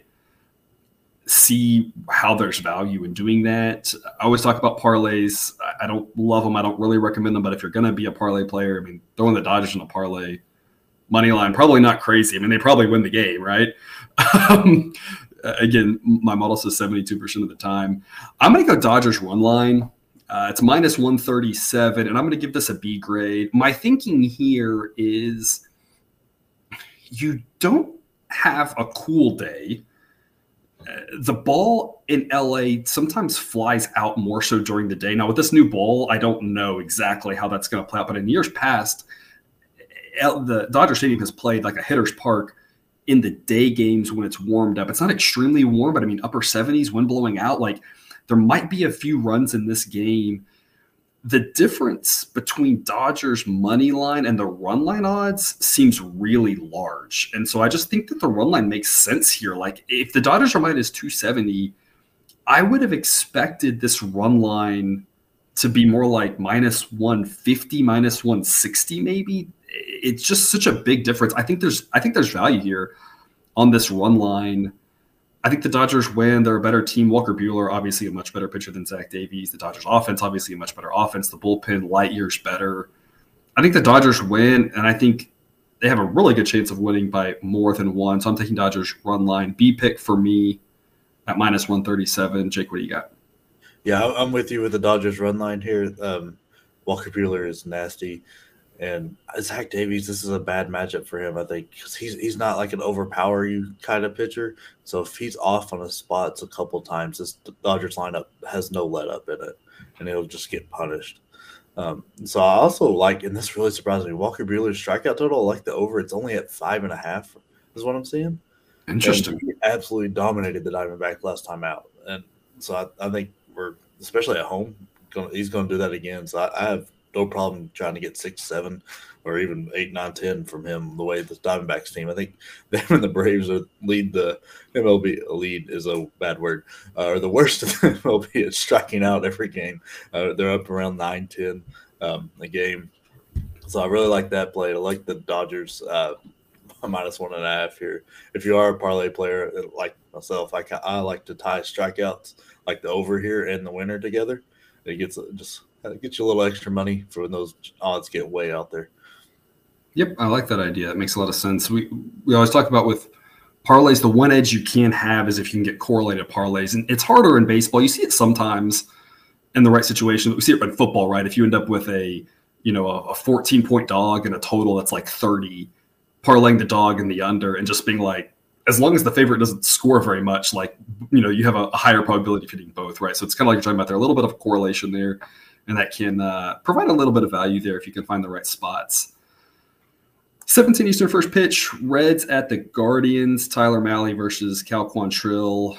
see 1.27 1.93
how 2.09 2.35
there's 2.35 2.59
value 2.59 3.05
in 3.05 3.13
doing 3.13 3.43
that. 3.43 3.93
I 4.19 4.25
always 4.25 4.41
talk 4.41 4.57
about 4.57 4.81
parlays. 4.81 5.53
I, 5.61 5.85
I 5.85 5.87
don't 5.87 6.09
love 6.17 6.45
them. 6.45 6.57
I 6.57 6.63
don't 6.63 6.81
really 6.81 6.99
recommend 6.99 7.37
them. 7.37 7.43
But 7.43 7.53
if 7.53 7.63
you're 7.63 7.71
going 7.71 7.87
to 7.87 7.93
be 7.93 8.07
a 8.07 8.13
parlay 8.13 8.45
player, 8.45 8.81
I 8.81 8.85
mean, 8.85 9.03
throwing 9.17 9.35
the 9.35 9.43
Dodgers 9.43 9.75
in 9.75 9.83
a 9.83 9.87
parlay 9.87 10.39
money 11.11 11.33
line 11.33 11.53
probably 11.53 11.81
not 11.81 12.01
crazy. 12.01 12.37
I 12.37 12.41
mean, 12.41 12.51
they 12.51 12.59
probably 12.59 12.87
win 12.87 13.03
the 13.03 13.11
game, 13.11 13.43
right? 13.43 13.69
Um, 14.49 14.95
again, 15.59 16.01
my 16.03 16.35
model 16.35 16.57
says 16.57 16.79
72% 16.79 17.43
of 17.43 17.49
the 17.49 17.55
time. 17.55 18.03
I'm 18.41 18.53
going 18.53 18.67
to 18.67 18.75
go 18.75 18.81
Dodgers 18.81 19.21
run 19.21 19.41
line. 19.41 19.91
Uh, 20.29 20.49
it's 20.51 20.61
minus 20.61 20.99
137, 20.99 22.09
and 22.09 22.19
I'm 22.19 22.25
going 22.25 22.33
to 22.33 22.37
give 22.37 22.53
this 22.53 22.69
a 22.69 22.75
B 22.75 22.99
grade. 22.99 23.49
My 23.53 23.73
thinking 23.73 24.23
here 24.23 24.93
is 24.97 25.69
you 27.05 27.43
don't 27.61 27.95
have 28.29 28.75
a 28.77 28.87
cool 28.87 29.37
day. 29.37 29.85
Uh, 30.81 31.01
the 31.21 31.33
ball 31.33 32.03
in 32.09 32.29
LA 32.33 32.83
sometimes 32.85 33.39
flies 33.39 33.89
out 33.95 34.19
more 34.19 34.43
so 34.43 34.59
during 34.59 34.89
the 34.89 34.97
day. 34.97 35.15
Now, 35.15 35.29
with 35.29 35.37
this 35.37 35.53
new 35.53 35.69
ball, 35.69 36.09
I 36.11 36.19
don't 36.19 36.43
know 36.43 36.81
exactly 36.81 37.37
how 37.37 37.47
that's 37.47 37.69
going 37.69 37.85
to 37.85 37.89
play 37.89 38.01
out, 38.01 38.09
but 38.09 38.17
in 38.17 38.29
years 38.29 38.49
past, 38.51 39.05
the 40.21 40.69
Dodger 40.71 40.95
Stadium 40.95 41.21
has 41.21 41.31
played 41.31 41.63
like 41.63 41.77
a 41.77 41.83
hitter's 41.83 42.13
park 42.13 42.57
in 43.07 43.21
the 43.21 43.31
day 43.31 43.71
games 43.71 44.13
when 44.13 44.27
it's 44.27 44.41
warmed 44.41 44.79
up. 44.79 44.91
It's 44.91 45.01
not 45.01 45.11
extremely 45.11 45.65
warm, 45.65 45.95
but 45.95 46.03
I 46.03 46.07
mean 46.07 46.21
upper 46.23 46.41
70s, 46.41 46.91
wind 46.91 47.09
blowing 47.09 47.39
out. 47.39 47.61
Like 47.61 47.81
there 48.27 48.37
might 48.37 48.69
be 48.69 48.85
a 48.85 48.91
few 48.91 49.19
runs 49.21 49.55
in 49.55 49.67
this 49.67 49.85
game. 49.85 50.47
The 51.25 51.51
difference 51.55 52.25
between 52.25 52.85
Dodgers 52.85 53.47
money 53.47 53.91
line 53.91 54.27
and 54.27 54.39
the 54.39 54.47
run 54.47 54.85
line 54.85 55.05
odds 55.05 55.57
seems 55.65 56.01
really 56.01 56.57
large. 56.57 57.31
And 57.35 57.49
so 57.49 57.63
I 57.63 57.69
just 57.69 57.91
think 57.91 58.09
that 58.09 58.21
the 58.21 58.29
run 58.29 58.51
line 58.51 58.69
makes 58.69 58.93
sense 58.93 59.31
here. 59.31 59.57
Like 59.57 59.85
if 59.89 60.13
the 60.13 60.21
Dodgers 60.21 60.55
are 60.55 60.61
minus 60.61 60.91
270, 60.91 61.75
I 62.47 62.63
would 62.63 62.81
have 62.83 62.93
expected 62.93 63.81
this 63.81 64.03
run 64.03 64.41
line 64.41 65.07
to 65.57 65.69
be 65.69 65.85
more 65.85 66.07
like 66.07 66.39
minus 66.39 66.93
150, 66.93 67.83
minus 67.83 68.23
160, 68.23 69.01
maybe 69.01 69.49
it's 69.79 70.23
just 70.23 70.51
such 70.51 70.67
a 70.67 70.73
big 70.73 71.05
difference. 71.05 71.35
I 71.35 71.43
think 71.43 71.61
there's 71.61 71.89
I 71.93 72.01
think 72.01 72.15
there's 72.15 72.31
value 72.31 72.61
here 72.61 72.97
on 73.57 73.71
this 73.71 73.91
run 73.91 74.17
line. 74.17 74.73
I 75.45 75.49
think 75.49 75.63
the 75.63 75.69
Dodgers 75.69 76.13
win. 76.13 76.43
They're 76.43 76.57
a 76.57 76.61
better 76.61 76.83
team. 76.83 77.09
Walker 77.09 77.33
Buehler, 77.33 77.71
obviously 77.71 78.09
a 78.09 78.11
much 78.11 78.33
better 78.33 78.49
pitcher 78.49 78.73
than 78.73 78.85
Zach 78.85 79.11
Davies. 79.11 79.51
The 79.51 79.59
Dodgers 79.59 79.85
offense, 79.87 80.21
obviously 80.23 80.55
a 80.55 80.59
much 80.59 80.75
better 80.75 80.91
offense. 80.95 81.29
The 81.29 81.39
bullpen, 81.39 81.89
light 81.89 82.13
years 82.13 82.39
better. 82.39 82.91
I 83.57 83.63
think 83.63 83.73
the 83.73 83.81
Dodgers 83.81 84.23
win, 84.23 84.73
and 84.77 84.87
I 84.87 84.93
think 84.93 85.31
they 85.81 85.89
have 85.89 85.99
a 85.99 86.05
really 86.05 86.35
good 86.35 86.47
chance 86.47 86.71
of 86.71 86.79
winning 86.79 87.11
by 87.11 87.37
more 87.43 87.75
than 87.75 87.95
one. 87.95 88.21
So 88.21 88.31
I'm 88.31 88.37
taking 88.37 88.55
Dodgers 88.55 88.95
run 89.05 89.25
line. 89.25 89.53
B 89.53 89.73
pick 89.73 89.99
for 89.99 90.17
me 90.17 90.59
at 91.29 91.39
minus 91.39 91.69
137. 91.69 92.51
Jake, 92.51 92.71
what 92.73 92.79
do 92.79 92.85
you 92.85 92.91
got? 92.91 93.13
Yeah, 93.85 94.05
I'm 94.05 94.33
with 94.33 94.51
you 94.51 94.63
with 94.63 94.73
the 94.73 94.81
Dodgers 94.81 95.21
run 95.21 95.39
line 95.39 95.61
here. 95.61 95.95
Um, 96.01 96.39
Walker 96.87 97.11
Buehler 97.11 97.49
is 97.49 97.67
nasty. 97.67 98.23
And 98.79 99.17
Zach 99.41 99.71
Davies, 99.71 100.07
this 100.07 100.23
is 100.23 100.31
a 100.31 100.39
bad 100.39 100.69
matchup 100.69 101.07
for 101.07 101.23
him, 101.23 101.39
I 101.39 101.45
think, 101.45 101.71
because 101.71 101.95
he's 101.95 102.15
he's 102.15 102.37
not 102.37 102.59
like 102.59 102.73
an 102.73 102.83
overpower 102.83 103.47
you 103.47 103.75
kind 103.81 104.05
of 104.05 104.15
pitcher. 104.15 104.57
So 104.85 105.01
if 105.01 105.17
he's 105.17 105.37
off 105.37 105.73
on 105.73 105.81
his 105.81 105.95
spots 105.95 106.43
a 106.43 106.47
couple 106.47 106.83
times, 106.83 107.19
this 107.19 107.39
Dodgers 107.65 107.97
lineup 107.97 108.27
has 108.49 108.71
no 108.71 108.85
let 108.85 109.09
up 109.09 109.29
in 109.29 109.37
it, 109.43 109.59
and 109.99 110.09
it'll 110.09 110.27
just 110.27 110.51
get 110.51 110.69
punished. 110.71 111.21
Um, 111.79 112.05
so 112.25 112.41
I 112.41 112.55
also 112.55 112.91
like, 112.91 113.23
and 113.23 113.37
this 113.37 113.57
really 113.57 113.71
surprised 113.71 114.07
me, 114.07 114.13
Walker 114.13 114.45
Buehler's 114.45 114.79
strikeout 114.79 115.17
total. 115.17 115.49
I 115.49 115.55
like 115.55 115.65
the 115.65 115.75
over. 115.75 116.01
It's 116.01 116.13
only 116.13 116.35
at 116.35 116.51
five 116.51 116.85
and 116.85 116.93
a 116.93 116.97
half, 116.97 117.37
is 117.75 117.85
what 117.85 117.97
I'm 117.97 118.05
seeing. 118.05 118.41
Interesting. 118.89 119.39
absolutely 119.63 120.09
dominated 120.09 120.65
the 120.65 120.71
Diamondback 120.71 121.23
last 121.23 121.47
time 121.47 121.65
out, 121.65 121.89
and 122.07 122.23
so 122.59 122.75
I, 122.75 123.07
I 123.07 123.11
think 123.11 123.31
we're 123.55 123.77
especially 124.01 124.39
at 124.39 124.45
home. 124.45 124.77
Gonna, 125.11 125.31
he's 125.31 125.49
going 125.49 125.67
to 125.67 125.75
do 125.75 125.79
that 125.79 125.93
again. 125.93 126.27
So 126.27 126.39
I, 126.41 126.63
I 126.63 126.69
have 126.71 126.89
no 127.17 127.27
problem 127.27 127.71
trying 127.75 127.95
to 127.95 128.01
get 128.01 128.17
six, 128.17 128.43
seven, 128.43 128.83
or 129.25 129.39
even 129.39 129.71
eight, 129.75 129.93
nine, 129.93 130.13
ten 130.13 130.45
from 130.45 130.65
him. 130.65 130.97
The 130.97 131.03
way 131.03 131.23
the 131.23 131.35
Diamondbacks 131.37 131.93
team, 131.93 132.09
I 132.09 132.15
think 132.15 132.37
them 132.71 132.85
and 132.91 133.03
the 133.03 133.09
Braves 133.09 133.51
are 133.51 133.63
lead 133.83 134.13
the 134.13 134.39
MLB. 134.75 135.27
A 135.29 135.33
lead 135.33 135.71
is 135.71 135.87
a 135.87 136.07
bad 136.21 136.39
word, 136.39 136.65
uh, 136.97 137.07
or 137.07 137.19
the 137.19 137.29
worst 137.29 137.63
of 137.63 137.69
the 137.81 137.89
MLB 137.89 138.47
at 138.47 138.55
striking 138.55 139.03
out 139.03 139.25
every 139.25 139.49
game. 139.49 139.81
Uh, 140.13 140.35
they're 140.35 140.53
up 140.53 140.71
around 140.71 140.97
nine, 140.99 141.27
ten 141.27 141.65
um, 142.01 142.31
a 142.41 142.47
game. 142.47 142.91
So 143.67 143.81
I 143.81 143.87
really 143.87 144.07
like 144.07 144.31
that 144.31 144.53
play. 144.53 144.73
I 144.73 144.77
like 144.77 145.07
the 145.07 145.17
Dodgers 145.17 145.83
uh, 145.83 146.15
minus 146.87 147.19
one 147.19 147.35
and 147.35 147.45
a 147.45 147.49
half 147.49 147.79
here. 147.79 148.05
If 148.35 148.45
you 148.45 148.57
are 148.57 148.69
a 148.69 148.79
parlay 148.79 149.09
player 149.09 149.51
like 149.75 149.97
myself, 150.13 150.55
I 150.55 150.63
I 150.85 151.01
like 151.01 151.25
to 151.25 151.35
tie 151.35 151.61
strikeouts 151.61 152.35
like 152.67 152.83
the 152.83 152.89
over 152.89 153.19
here 153.19 153.47
and 153.47 153.67
the 153.67 153.73
winner 153.73 153.99
together. 153.99 154.43
It 154.85 154.99
gets 154.99 155.19
just 155.35 155.63
Uh, 155.85 155.91
get 155.91 156.19
you 156.19 156.25
a 156.25 156.27
little 156.27 156.43
extra 156.43 156.71
money 156.71 157.05
for 157.11 157.23
when 157.23 157.31
those 157.31 157.55
odds 157.81 158.09
get 158.09 158.29
way 158.29 158.53
out 158.53 158.71
there. 158.71 158.91
Yep, 159.95 160.17
I 160.19 160.27
like 160.27 160.47
that 160.49 160.61
idea. 160.61 160.91
It 160.91 160.99
makes 160.99 161.15
a 161.15 161.21
lot 161.21 161.29
of 161.29 161.35
sense. 161.35 161.71
We 161.71 161.89
we 162.25 162.35
always 162.35 162.51
talk 162.51 162.69
about 162.69 162.87
with 162.87 163.09
parlays, 163.67 164.01
the 164.01 164.09
one 164.09 164.31
edge 164.31 164.53
you 164.53 164.63
can 164.63 164.93
have 164.93 165.29
is 165.29 165.39
if 165.39 165.47
you 165.47 165.53
can 165.53 165.63
get 165.63 165.79
correlated 165.79 166.29
parlays, 166.29 166.75
and 166.75 166.89
it's 166.91 167.03
harder 167.03 167.37
in 167.37 167.47
baseball. 167.47 167.83
You 167.83 167.89
see 167.89 168.03
it 168.03 168.13
sometimes 168.13 168.87
in 169.55 169.65
the 169.65 169.71
right 169.71 169.85
situation. 169.85 170.35
We 170.35 170.41
see 170.41 170.53
it 170.53 170.63
in 170.63 170.77
football, 170.77 171.09
right? 171.09 171.27
If 171.27 171.37
you 171.37 171.45
end 171.45 171.55
up 171.55 171.69
with 171.69 171.89
a 171.89 172.25
you 172.63 172.73
know 172.73 172.89
a, 172.89 173.01
a 173.11 173.15
14 173.15 173.67
point 173.67 173.89
dog 173.89 174.27
and 174.27 174.35
a 174.35 174.39
total 174.39 174.77
that's 174.77 174.93
like 174.93 175.09
30, 175.09 175.71
parlaying 176.23 176.59
the 176.59 176.65
dog 176.65 177.01
and 177.01 177.11
the 177.11 177.23
under, 177.23 177.55
and 177.55 177.67
just 177.67 177.85
being 177.87 177.99
like, 177.99 178.33
as 178.69 178.79
long 178.79 178.95
as 178.95 179.03
the 179.03 179.11
favorite 179.11 179.39
doesn't 179.39 179.65
score 179.65 180.01
very 180.01 180.23
much, 180.23 180.53
like 180.53 180.77
you 181.11 181.21
know, 181.21 181.31
you 181.31 181.45
have 181.45 181.57
a 181.57 181.69
higher 181.71 182.03
probability 182.03 182.47
of 182.47 182.51
hitting 182.51 182.69
both, 182.69 183.01
right? 183.01 183.17
So 183.17 183.25
it's 183.25 183.35
kind 183.35 183.49
of 183.49 183.49
like 183.49 183.57
you're 183.57 183.63
talking 183.63 183.77
about 183.77 183.89
there, 183.89 183.97
a 183.97 184.01
little 184.01 184.17
bit 184.17 184.25
of 184.25 184.39
correlation 184.39 184.93
there 184.93 185.21
and 185.69 185.77
that 185.77 185.93
can 185.93 186.21
uh, 186.21 186.57
provide 186.65 186.89
a 186.89 186.93
little 186.93 187.13
bit 187.13 187.23
of 187.23 187.31
value 187.31 187.61
there 187.61 187.79
if 187.79 187.87
you 187.87 187.93
can 187.93 188.05
find 188.05 188.23
the 188.23 188.29
right 188.29 188.47
spots. 188.47 189.13
17 190.47 190.87
Eastern 190.87 191.09
first 191.09 191.33
pitch, 191.33 191.75
Reds 191.83 192.25
at 192.27 192.49
the 192.49 192.59
Guardians, 192.59 193.49
Tyler 193.49 193.81
Mahle 193.81 194.17
versus 194.17 194.63
Cal 194.63 194.89
Quantrill. 194.89 195.77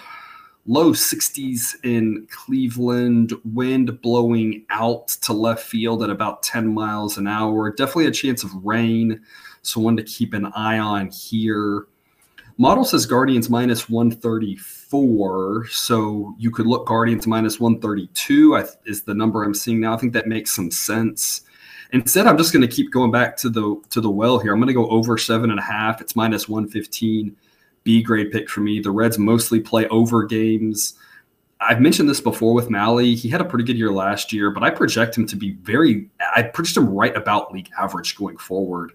Low 0.70 0.92
60s 0.92 1.76
in 1.86 2.28
Cleveland, 2.30 3.32
wind 3.54 4.02
blowing 4.02 4.66
out 4.70 5.08
to 5.22 5.32
left 5.32 5.64
field 5.64 6.04
at 6.04 6.10
about 6.10 6.44
10 6.44 6.68
miles 6.74 7.18
an 7.18 7.26
hour. 7.26 7.72
Definitely 7.72 8.08
a 8.08 8.12
chance 8.12 8.44
of 8.44 8.54
rain, 8.66 9.22
so 9.62 9.80
one 9.80 9.96
to 9.96 10.04
keep 10.04 10.34
an 10.34 10.48
eye 10.48 10.78
on 10.78 11.08
here. 11.08 11.88
Model 12.58 12.84
says 12.84 13.06
Guardians 13.06 13.50
minus 13.50 13.90
134. 14.92 15.68
So 15.68 16.36
you 16.38 16.52
could 16.52 16.66
look 16.66 16.88
Guardians 16.88 17.28
minus 17.28 17.60
132 17.60 18.66
is 18.86 19.04
the 19.04 19.14
number 19.14 19.44
I'm 19.44 19.54
seeing 19.54 19.80
now. 19.80 19.94
I 19.94 19.98
think 19.98 20.14
that 20.14 20.28
makes 20.28 20.56
some 20.56 20.72
sense. 20.72 21.42
Instead, 21.94 22.28
I'm 22.28 22.38
just 22.38 22.54
going 22.54 22.68
to 22.68 22.74
keep 22.74 22.92
going 22.92 23.12
back 23.12 23.38
to 23.38 23.50
the 23.50 23.82
to 23.90 24.02
the 24.02 24.10
well 24.10 24.40
here. 24.40 24.54
I'm 24.54 24.60
going 24.60 24.68
to 24.68 24.74
go 24.74 24.90
over 24.90 25.18
seven 25.18 25.52
and 25.52 25.60
a 25.60 25.64
half. 25.64 26.02
It's 26.02 26.16
minus 26.16 26.50
115. 26.50 27.36
B 27.84 28.04
grade 28.04 28.32
pick 28.32 28.50
for 28.50 28.60
me. 28.60 28.82
The 28.82 28.92
Reds 28.92 29.18
mostly 29.18 29.62
play 29.62 29.88
over 29.88 30.26
games. 30.26 30.96
I've 31.62 31.80
mentioned 31.80 32.10
this 32.10 32.20
before 32.20 32.54
with 32.54 32.70
Mahle. 32.70 33.16
He 33.16 33.30
had 33.30 33.42
a 33.42 33.46
pretty 33.46 33.64
good 33.64 33.78
year 33.78 33.92
last 33.92 34.34
year, 34.34 34.52
but 34.52 34.64
I 34.64 34.70
project 34.70 35.18
him 35.18 35.26
to 35.28 35.36
be 35.36 35.52
very, 35.52 36.10
I 36.36 36.44
project 36.44 36.78
him 36.78 36.90
right 36.90 37.16
about 37.16 37.52
league 37.52 37.72
average 37.80 38.16
going 38.16 38.38
forward. 38.38 38.92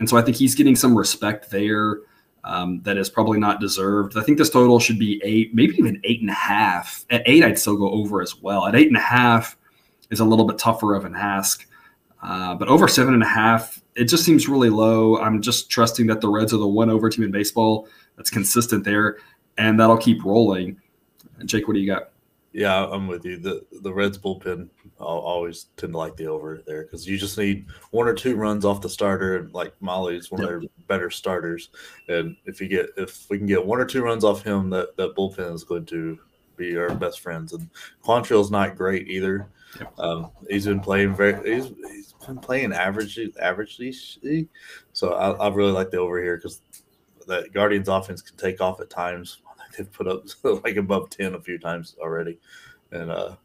And 0.00 0.10
so 0.10 0.16
I 0.16 0.22
think 0.22 0.36
he's 0.36 0.54
getting 0.54 0.76
some 0.76 0.98
respect 0.98 1.50
there 1.50 2.00
um, 2.44 2.80
that 2.82 2.96
is 2.96 3.08
probably 3.08 3.38
not 3.38 3.60
deserved. 3.60 4.16
I 4.16 4.22
think 4.22 4.38
this 4.38 4.50
total 4.50 4.78
should 4.78 4.98
be 4.98 5.20
eight, 5.24 5.54
maybe 5.54 5.74
even 5.76 6.00
eight 6.04 6.20
and 6.20 6.30
a 6.30 6.34
half. 6.34 7.04
At 7.10 7.22
eight, 7.26 7.42
I'd 7.42 7.58
still 7.58 7.76
go 7.76 7.90
over 7.90 8.20
as 8.20 8.36
well. 8.36 8.66
At 8.66 8.76
eight 8.76 8.88
and 8.88 8.96
a 8.96 9.00
half 9.00 9.56
is 10.10 10.20
a 10.20 10.24
little 10.24 10.44
bit 10.44 10.58
tougher 10.58 10.94
of 10.94 11.04
an 11.04 11.14
ask. 11.14 11.66
Uh, 12.22 12.54
but 12.54 12.68
over 12.68 12.86
seven 12.88 13.14
and 13.14 13.22
a 13.22 13.26
half, 13.26 13.82
it 13.96 14.04
just 14.04 14.24
seems 14.24 14.48
really 14.48 14.70
low. 14.70 15.18
I'm 15.18 15.42
just 15.42 15.70
trusting 15.70 16.06
that 16.06 16.20
the 16.20 16.28
Reds 16.28 16.52
are 16.54 16.58
the 16.58 16.66
one 16.66 16.90
over 16.90 17.08
team 17.08 17.24
in 17.24 17.30
baseball 17.30 17.88
that's 18.16 18.30
consistent 18.30 18.84
there, 18.84 19.18
and 19.58 19.78
that'll 19.78 19.98
keep 19.98 20.24
rolling. 20.24 20.80
Jake, 21.44 21.66
what 21.66 21.74
do 21.74 21.80
you 21.80 21.86
got? 21.86 22.10
Yeah, 22.54 22.86
I'm 22.86 23.08
with 23.08 23.24
you. 23.24 23.36
The 23.36 23.66
the 23.82 23.92
Reds 23.92 24.16
bullpen 24.16 24.68
I'll 25.00 25.06
always 25.06 25.66
tend 25.76 25.92
to 25.92 25.98
like 25.98 26.16
the 26.16 26.26
over 26.26 26.62
there 26.64 26.84
because 26.84 27.06
you 27.06 27.18
just 27.18 27.36
need 27.36 27.66
one 27.90 28.06
or 28.06 28.14
two 28.14 28.36
runs 28.36 28.64
off 28.64 28.80
the 28.80 28.88
starter, 28.88 29.38
and 29.38 29.52
like 29.52 29.74
Mahle's 29.80 30.30
one 30.30 30.40
yep. 30.40 30.50
of 30.50 30.60
their 30.60 30.70
better 30.86 31.10
starters. 31.10 31.70
And 32.08 32.36
if 32.44 32.60
you 32.60 32.68
get 32.68 32.90
if 32.96 33.28
we 33.28 33.38
can 33.38 33.48
get 33.48 33.66
one 33.66 33.80
or 33.80 33.84
two 33.84 34.02
runs 34.02 34.22
off 34.22 34.44
him, 34.44 34.70
that 34.70 34.96
that 34.96 35.16
bullpen 35.16 35.52
is 35.52 35.64
going 35.64 35.84
to 35.86 36.16
be 36.56 36.76
our 36.76 36.94
best 36.94 37.20
friends. 37.20 37.52
And 37.54 37.68
Quantrill's 38.04 38.52
not 38.52 38.76
great 38.76 39.08
either. 39.08 39.48
Yep. 39.80 39.98
Um, 39.98 40.30
he's 40.48 40.66
been 40.66 40.78
playing 40.78 41.16
very. 41.16 41.56
He's, 41.56 41.72
he's 41.90 42.14
been 42.24 42.38
playing 42.38 42.72
average 42.72 43.16
averagely. 43.42 44.46
So 44.92 45.14
I, 45.14 45.32
I 45.32 45.52
really 45.52 45.72
like 45.72 45.90
the 45.90 45.98
over 45.98 46.22
here 46.22 46.36
because 46.36 46.60
that 47.26 47.52
Guardians 47.52 47.88
offense 47.88 48.22
can 48.22 48.36
take 48.36 48.60
off 48.60 48.80
at 48.80 48.90
times 48.90 49.38
they've 49.76 49.92
put 49.92 50.08
up 50.08 50.24
like 50.64 50.76
above 50.76 51.10
10 51.10 51.34
a 51.34 51.40
few 51.40 51.58
times 51.58 51.96
already. 52.00 52.38
And 52.92 53.10
uh, 53.10 53.36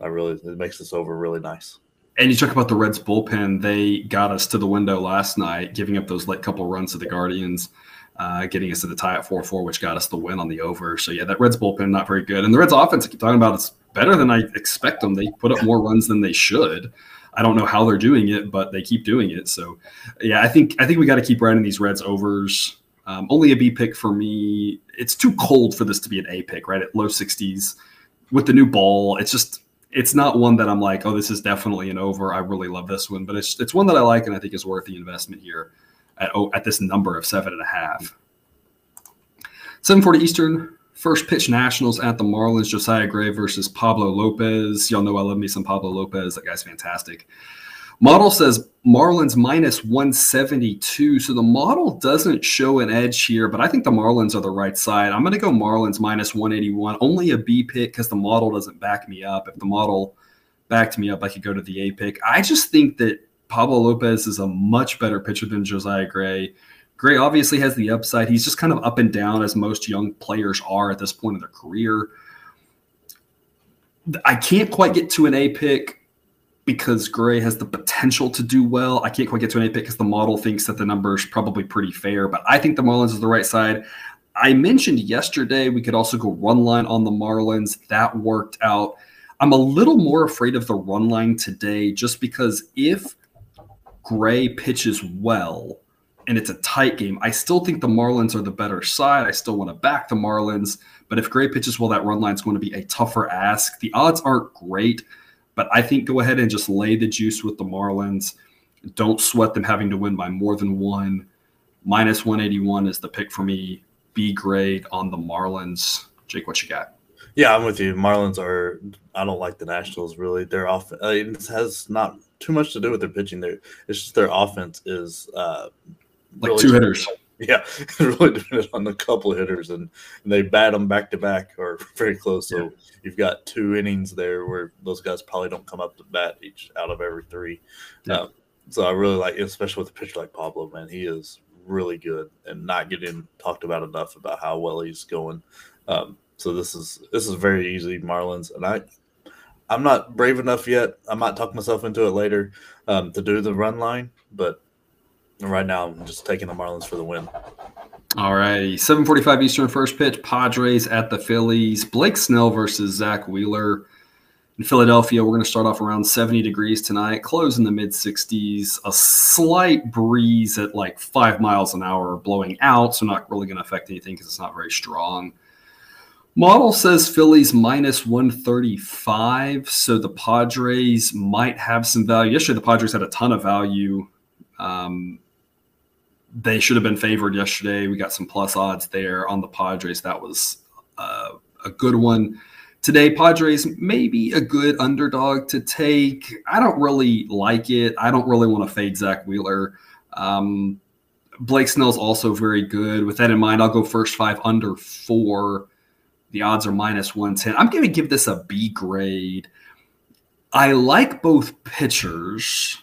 I 0.00 0.06
really, 0.06 0.34
it 0.34 0.58
makes 0.58 0.78
this 0.78 0.92
over 0.92 1.16
really 1.16 1.40
nice. 1.40 1.78
And 2.18 2.30
you 2.30 2.36
talk 2.36 2.50
about 2.50 2.68
the 2.68 2.74
Reds 2.74 2.98
bullpen. 2.98 3.62
They 3.62 4.00
got 4.00 4.30
us 4.30 4.46
to 4.48 4.58
the 4.58 4.66
window 4.66 5.00
last 5.00 5.38
night, 5.38 5.74
giving 5.74 5.96
up 5.96 6.06
those 6.06 6.28
late 6.28 6.42
couple 6.42 6.66
runs 6.66 6.92
to 6.92 6.98
the 6.98 7.06
Guardians, 7.06 7.70
uh, 8.16 8.46
getting 8.46 8.70
us 8.70 8.82
to 8.82 8.86
the 8.86 8.96
tie 8.96 9.14
at 9.14 9.26
4 9.26 9.42
4, 9.42 9.64
which 9.64 9.80
got 9.80 9.96
us 9.96 10.08
the 10.08 10.16
win 10.16 10.38
on 10.38 10.48
the 10.48 10.60
over. 10.60 10.98
So, 10.98 11.12
yeah, 11.12 11.24
that 11.24 11.40
Reds 11.40 11.56
bullpen, 11.56 11.88
not 11.88 12.06
very 12.06 12.24
good. 12.24 12.44
And 12.44 12.52
the 12.52 12.58
Reds 12.58 12.72
offense, 12.72 13.06
keep 13.06 13.20
talking 13.20 13.36
about, 13.36 13.54
it's 13.54 13.70
better 13.94 14.16
than 14.16 14.30
I 14.30 14.40
expect 14.54 15.00
them. 15.00 15.14
They 15.14 15.30
put 15.38 15.52
up 15.52 15.62
more 15.62 15.80
runs 15.80 16.08
than 16.08 16.20
they 16.20 16.32
should. 16.32 16.92
I 17.34 17.42
don't 17.42 17.56
know 17.56 17.64
how 17.64 17.84
they're 17.84 17.96
doing 17.96 18.28
it, 18.28 18.50
but 18.50 18.72
they 18.72 18.82
keep 18.82 19.04
doing 19.04 19.30
it. 19.30 19.48
So, 19.48 19.78
yeah, 20.20 20.42
I 20.42 20.48
think 20.48 20.74
I 20.78 20.86
think 20.86 20.98
we 20.98 21.06
got 21.06 21.14
to 21.14 21.22
keep 21.22 21.40
running 21.40 21.62
these 21.62 21.80
Reds 21.80 22.02
overs. 22.02 22.76
Um, 23.10 23.26
only 23.28 23.50
a 23.50 23.56
B 23.56 23.72
pick 23.72 23.96
for 23.96 24.14
me. 24.14 24.80
It's 24.96 25.16
too 25.16 25.34
cold 25.34 25.76
for 25.76 25.84
this 25.84 25.98
to 26.00 26.08
be 26.08 26.20
an 26.20 26.26
A 26.28 26.42
pick, 26.42 26.68
right? 26.68 26.80
At 26.80 26.94
low 26.94 27.08
60s 27.08 27.74
with 28.30 28.46
the 28.46 28.52
new 28.52 28.66
ball. 28.66 29.16
It's 29.16 29.32
just, 29.32 29.62
it's 29.90 30.14
not 30.14 30.38
one 30.38 30.54
that 30.56 30.68
I'm 30.68 30.80
like, 30.80 31.04
oh, 31.04 31.16
this 31.16 31.28
is 31.28 31.40
definitely 31.40 31.90
an 31.90 31.98
over. 31.98 32.32
I 32.32 32.38
really 32.38 32.68
love 32.68 32.86
this 32.86 33.10
one, 33.10 33.24
but 33.24 33.34
it's 33.34 33.58
it's 33.58 33.74
one 33.74 33.86
that 33.86 33.96
I 33.96 34.00
like 34.00 34.26
and 34.26 34.36
I 34.36 34.38
think 34.38 34.54
is 34.54 34.64
worth 34.64 34.84
the 34.84 34.94
investment 34.94 35.42
here 35.42 35.72
at 36.18 36.30
oh, 36.36 36.52
at 36.54 36.62
this 36.62 36.80
number 36.80 37.18
of 37.18 37.26
seven 37.26 37.52
and 37.52 37.60
a 37.60 37.66
half. 37.66 38.16
740 39.82 40.18
Eastern, 40.20 40.76
first 40.92 41.26
pitch 41.26 41.48
Nationals 41.48 41.98
at 41.98 42.16
the 42.16 42.22
Marlins. 42.22 42.68
Josiah 42.68 43.08
Gray 43.08 43.30
versus 43.30 43.66
Pablo 43.66 44.08
Lopez. 44.08 44.88
Y'all 44.88 45.02
know 45.02 45.16
I 45.16 45.22
love 45.22 45.38
me 45.38 45.48
some 45.48 45.64
Pablo 45.64 45.90
Lopez. 45.90 46.36
That 46.36 46.44
guy's 46.44 46.62
fantastic. 46.62 47.26
Model 48.02 48.30
says 48.30 48.66
Marlins 48.86 49.36
minus 49.36 49.84
172. 49.84 51.20
So 51.20 51.34
the 51.34 51.42
model 51.42 51.98
doesn't 51.98 52.42
show 52.42 52.80
an 52.80 52.90
edge 52.90 53.26
here, 53.26 53.46
but 53.46 53.60
I 53.60 53.68
think 53.68 53.84
the 53.84 53.90
Marlins 53.90 54.34
are 54.34 54.40
the 54.40 54.50
right 54.50 54.76
side. 54.76 55.12
I'm 55.12 55.22
going 55.22 55.34
to 55.34 55.38
go 55.38 55.50
Marlins 55.50 56.00
minus 56.00 56.34
181. 56.34 56.96
Only 57.02 57.30
a 57.30 57.38
B 57.38 57.62
pick 57.62 57.92
because 57.92 58.08
the 58.08 58.16
model 58.16 58.50
doesn't 58.50 58.80
back 58.80 59.06
me 59.06 59.22
up. 59.22 59.48
If 59.48 59.56
the 59.56 59.66
model 59.66 60.16
backed 60.68 60.96
me 60.96 61.10
up, 61.10 61.22
I 61.22 61.28
could 61.28 61.42
go 61.42 61.52
to 61.52 61.60
the 61.60 61.80
A 61.82 61.90
pick. 61.90 62.18
I 62.26 62.40
just 62.40 62.70
think 62.70 62.96
that 62.98 63.20
Pablo 63.48 63.76
Lopez 63.76 64.26
is 64.26 64.38
a 64.38 64.46
much 64.46 64.98
better 64.98 65.20
pitcher 65.20 65.44
than 65.44 65.62
Josiah 65.62 66.06
Gray. 66.06 66.54
Gray 66.96 67.18
obviously 67.18 67.58
has 67.60 67.74
the 67.74 67.90
upside. 67.90 68.30
He's 68.30 68.44
just 68.44 68.56
kind 68.56 68.72
of 68.72 68.82
up 68.82 68.98
and 68.98 69.12
down 69.12 69.42
as 69.42 69.54
most 69.54 69.88
young 69.88 70.14
players 70.14 70.62
are 70.66 70.90
at 70.90 70.98
this 70.98 71.12
point 71.12 71.34
in 71.34 71.40
their 71.40 71.48
career. 71.48 72.08
I 74.24 74.36
can't 74.36 74.70
quite 74.70 74.94
get 74.94 75.10
to 75.10 75.26
an 75.26 75.34
A 75.34 75.50
pick 75.50 75.99
because 76.70 77.08
Gray 77.08 77.40
has 77.40 77.58
the 77.58 77.64
potential 77.64 78.30
to 78.30 78.44
do 78.44 78.62
well. 78.62 79.02
I 79.02 79.10
can't 79.10 79.28
quite 79.28 79.40
get 79.40 79.50
to 79.50 79.58
an 79.58 79.64
A 79.64 79.66
pick 79.66 79.82
because 79.82 79.96
the 79.96 80.04
model 80.04 80.38
thinks 80.38 80.68
that 80.68 80.78
the 80.78 80.86
number 80.86 81.16
is 81.16 81.26
probably 81.26 81.64
pretty 81.64 81.90
fair, 81.90 82.28
but 82.28 82.44
I 82.48 82.58
think 82.58 82.76
the 82.76 82.82
Marlins 82.82 83.06
is 83.06 83.18
the 83.18 83.26
right 83.26 83.44
side. 83.44 83.82
I 84.36 84.52
mentioned 84.54 85.00
yesterday 85.00 85.68
we 85.68 85.82
could 85.82 85.96
also 85.96 86.16
go 86.16 86.30
run 86.30 86.58
line 86.58 86.86
on 86.86 87.02
the 87.02 87.10
Marlins. 87.10 87.84
That 87.88 88.16
worked 88.16 88.56
out. 88.62 88.94
I'm 89.40 89.50
a 89.50 89.56
little 89.56 89.96
more 89.96 90.22
afraid 90.22 90.54
of 90.54 90.68
the 90.68 90.76
run 90.76 91.08
line 91.08 91.36
today 91.36 91.90
just 91.90 92.20
because 92.20 92.62
if 92.76 93.16
Gray 94.04 94.50
pitches 94.50 95.02
well 95.02 95.80
and 96.28 96.38
it's 96.38 96.50
a 96.50 96.54
tight 96.58 96.98
game, 96.98 97.18
I 97.20 97.32
still 97.32 97.64
think 97.64 97.80
the 97.80 97.88
Marlins 97.88 98.36
are 98.36 98.42
the 98.42 98.52
better 98.52 98.80
side. 98.80 99.26
I 99.26 99.32
still 99.32 99.56
want 99.56 99.70
to 99.70 99.74
back 99.74 100.08
the 100.08 100.14
Marlins. 100.14 100.78
But 101.08 101.18
if 101.18 101.30
Gray 101.30 101.48
pitches 101.48 101.80
well, 101.80 101.88
that 101.88 102.04
run 102.04 102.20
line 102.20 102.34
is 102.34 102.42
going 102.42 102.54
to 102.54 102.60
be 102.60 102.72
a 102.74 102.84
tougher 102.84 103.28
ask. 103.28 103.80
The 103.80 103.92
odds 103.92 104.20
aren't 104.20 104.54
great, 104.54 105.02
but 105.54 105.68
I 105.72 105.82
think 105.82 106.06
go 106.06 106.20
ahead 106.20 106.38
and 106.38 106.50
just 106.50 106.68
lay 106.68 106.96
the 106.96 107.06
juice 107.06 107.44
with 107.44 107.58
the 107.58 107.64
Marlins. 107.64 108.34
Don't 108.94 109.20
sweat 109.20 109.54
them 109.54 109.64
having 109.64 109.90
to 109.90 109.96
win 109.96 110.16
by 110.16 110.28
more 110.28 110.56
than 110.56 110.78
one. 110.78 111.26
Minus 111.84 112.24
181 112.24 112.86
is 112.86 112.98
the 112.98 113.08
pick 113.08 113.30
for 113.30 113.42
me. 113.42 113.82
B 114.14 114.32
grade 114.32 114.86
on 114.90 115.10
the 115.10 115.16
Marlins. 115.16 116.06
Jake, 116.28 116.46
what 116.46 116.62
you 116.62 116.68
got? 116.68 116.94
Yeah, 117.34 117.54
I'm 117.54 117.64
with 117.64 117.78
you. 117.78 117.94
Marlins 117.94 118.38
are. 118.38 118.80
I 119.14 119.24
don't 119.24 119.38
like 119.38 119.58
the 119.58 119.64
Nationals 119.64 120.18
really. 120.18 120.44
Their 120.44 120.68
off 120.68 120.92
uh, 120.92 121.08
it 121.08 121.46
has 121.46 121.88
not 121.88 122.18
too 122.38 122.52
much 122.52 122.72
to 122.72 122.80
do 122.80 122.90
with 122.90 123.00
their 123.00 123.08
pitching. 123.08 123.40
There, 123.40 123.60
it's 123.88 124.00
just 124.00 124.14
their 124.14 124.28
offense 124.30 124.82
is 124.86 125.28
uh, 125.34 125.68
like 126.40 126.50
really 126.50 126.62
two 126.62 126.72
hitters. 126.72 127.06
Yeah, 127.48 127.64
it 127.78 127.98
really 127.98 128.34
dependent 128.34 128.68
on 128.74 128.84
the 128.84 128.92
couple 128.92 129.32
hitters, 129.32 129.70
and, 129.70 129.88
and, 130.24 130.32
they 130.32 130.42
bat 130.42 130.72
them 130.72 130.86
back 130.86 131.10
to 131.10 131.16
back 131.16 131.52
or 131.56 131.78
very 131.96 132.14
close. 132.14 132.50
So 132.50 132.64
yeah. 132.64 132.68
you've 133.02 133.16
got 133.16 133.46
two 133.46 133.76
innings 133.76 134.14
there 134.14 134.44
where 134.44 134.74
those 134.82 135.00
guys 135.00 135.22
probably 135.22 135.48
don't 135.48 135.66
come 135.66 135.80
up 135.80 135.96
to 135.96 136.04
bat 136.04 136.36
each 136.42 136.70
out 136.76 136.90
of 136.90 137.00
every 137.00 137.22
three. 137.30 137.62
Yeah. 138.04 138.18
Um, 138.18 138.32
so 138.68 138.84
I 138.84 138.90
really 138.90 139.16
like, 139.16 139.36
especially 139.36 139.82
with 139.82 139.90
a 139.90 139.94
pitcher 139.94 140.20
like 140.20 140.34
Pablo, 140.34 140.70
man, 140.72 140.88
he 140.90 141.06
is 141.06 141.40
really 141.64 141.96
good 141.96 142.28
and 142.44 142.66
not 142.66 142.90
getting 142.90 143.26
talked 143.38 143.64
about 143.64 143.82
enough 143.84 144.16
about 144.16 144.40
how 144.40 144.58
well 144.58 144.80
he's 144.80 145.04
going. 145.04 145.42
Um, 145.88 146.18
so 146.36 146.52
this 146.52 146.74
is 146.74 147.00
this 147.10 147.26
is 147.26 147.34
very 147.34 147.74
easy 147.74 147.98
Marlins, 147.98 148.54
and 148.54 148.66
I 148.66 148.82
I'm 149.70 149.82
not 149.82 150.14
brave 150.14 150.38
enough 150.38 150.68
yet. 150.68 150.94
I 151.08 151.14
might 151.14 151.36
talk 151.36 151.54
myself 151.54 151.84
into 151.84 152.06
it 152.06 152.10
later 152.10 152.52
um, 152.86 153.12
to 153.12 153.22
do 153.22 153.40
the 153.40 153.54
run 153.54 153.78
line, 153.78 154.10
but 154.32 154.62
right 155.40 155.66
now 155.66 155.86
I'm 155.86 156.04
just 156.06 156.26
taking 156.26 156.48
the 156.48 156.54
Marlins 156.54 156.86
for 156.86 156.96
the 156.96 157.04
win. 157.04 157.28
All 158.16 158.34
right, 158.34 158.78
7:45 158.78 159.42
Eastern 159.42 159.68
first 159.68 159.96
pitch. 159.96 160.20
Padres 160.22 160.86
at 160.88 161.10
the 161.10 161.18
Phillies. 161.18 161.84
Blake 161.84 162.16
Snell 162.16 162.50
versus 162.50 162.96
Zack 162.96 163.28
Wheeler 163.28 163.86
in 164.58 164.64
Philadelphia. 164.64 165.24
We're 165.24 165.30
going 165.30 165.42
to 165.42 165.48
start 165.48 165.66
off 165.66 165.80
around 165.80 166.04
70 166.04 166.42
degrees 166.42 166.82
tonight, 166.82 167.22
close 167.22 167.56
in 167.58 167.64
the 167.64 167.70
mid 167.70 167.90
60s. 167.90 168.78
A 168.84 168.92
slight 168.92 169.90
breeze 169.90 170.58
at 170.58 170.74
like 170.74 170.98
five 170.98 171.40
miles 171.40 171.72
an 171.74 171.82
hour 171.82 172.16
blowing 172.16 172.58
out, 172.60 172.96
so 172.96 173.06
not 173.06 173.30
really 173.30 173.46
going 173.46 173.56
to 173.56 173.62
affect 173.62 173.90
anything 173.90 174.14
because 174.14 174.26
it's 174.26 174.40
not 174.40 174.54
very 174.54 174.70
strong. 174.70 175.32
Model 176.36 176.72
says 176.72 177.08
Phillies 177.08 177.54
minus 177.54 178.06
135. 178.06 179.68
So 179.68 179.98
the 179.98 180.10
Padres 180.10 181.12
might 181.14 181.58
have 181.58 181.86
some 181.86 182.06
value. 182.06 182.32
Yesterday, 182.32 182.56
the 182.56 182.66
Padres 182.66 182.92
had 182.92 183.02
a 183.02 183.08
ton 183.08 183.32
of 183.32 183.42
value. 183.42 184.06
Um, 184.58 185.20
they 186.34 186.60
should 186.60 186.76
have 186.76 186.82
been 186.82 186.96
favored 186.96 187.34
yesterday. 187.34 187.86
We 187.86 187.96
got 187.96 188.12
some 188.12 188.26
plus 188.26 188.56
odds 188.56 188.88
there 188.88 189.28
on 189.28 189.40
the 189.40 189.48
Padres. 189.48 190.00
That 190.02 190.20
was 190.20 190.58
uh, 190.98 191.32
a 191.64 191.70
good 191.70 191.94
one. 191.94 192.40
Today, 192.82 193.14
Padres 193.14 193.66
maybe 193.76 194.32
a 194.32 194.40
good 194.40 194.76
underdog 194.80 195.48
to 195.48 195.60
take. 195.60 196.32
I 196.46 196.60
don't 196.60 196.80
really 196.80 197.26
like 197.28 197.68
it. 197.68 197.94
I 197.98 198.10
don't 198.10 198.28
really 198.28 198.46
want 198.46 198.66
to 198.66 198.74
fade 198.74 198.96
Zack 198.96 199.26
Wheeler. 199.26 199.74
Um, 200.14 200.80
Blake 201.40 201.68
Snell's 201.68 201.98
also 201.98 202.34
very 202.34 202.62
good. 202.62 203.04
With 203.04 203.16
that 203.18 203.30
in 203.30 203.38
mind, 203.38 203.62
I'll 203.62 203.68
go 203.68 203.84
first 203.84 204.14
five 204.14 204.40
under 204.44 204.76
four. 204.76 205.68
The 206.30 206.42
odds 206.42 206.66
are 206.66 206.72
minus 206.72 207.14
110. 207.14 207.56
I'm 207.56 207.70
going 207.70 207.82
to 207.82 207.88
give 207.88 208.08
this 208.08 208.26
a 208.26 208.44
B 208.44 208.68
grade. 208.68 209.48
I 210.52 210.72
like 210.72 211.22
both 211.22 211.62
pitchers. 211.64 212.80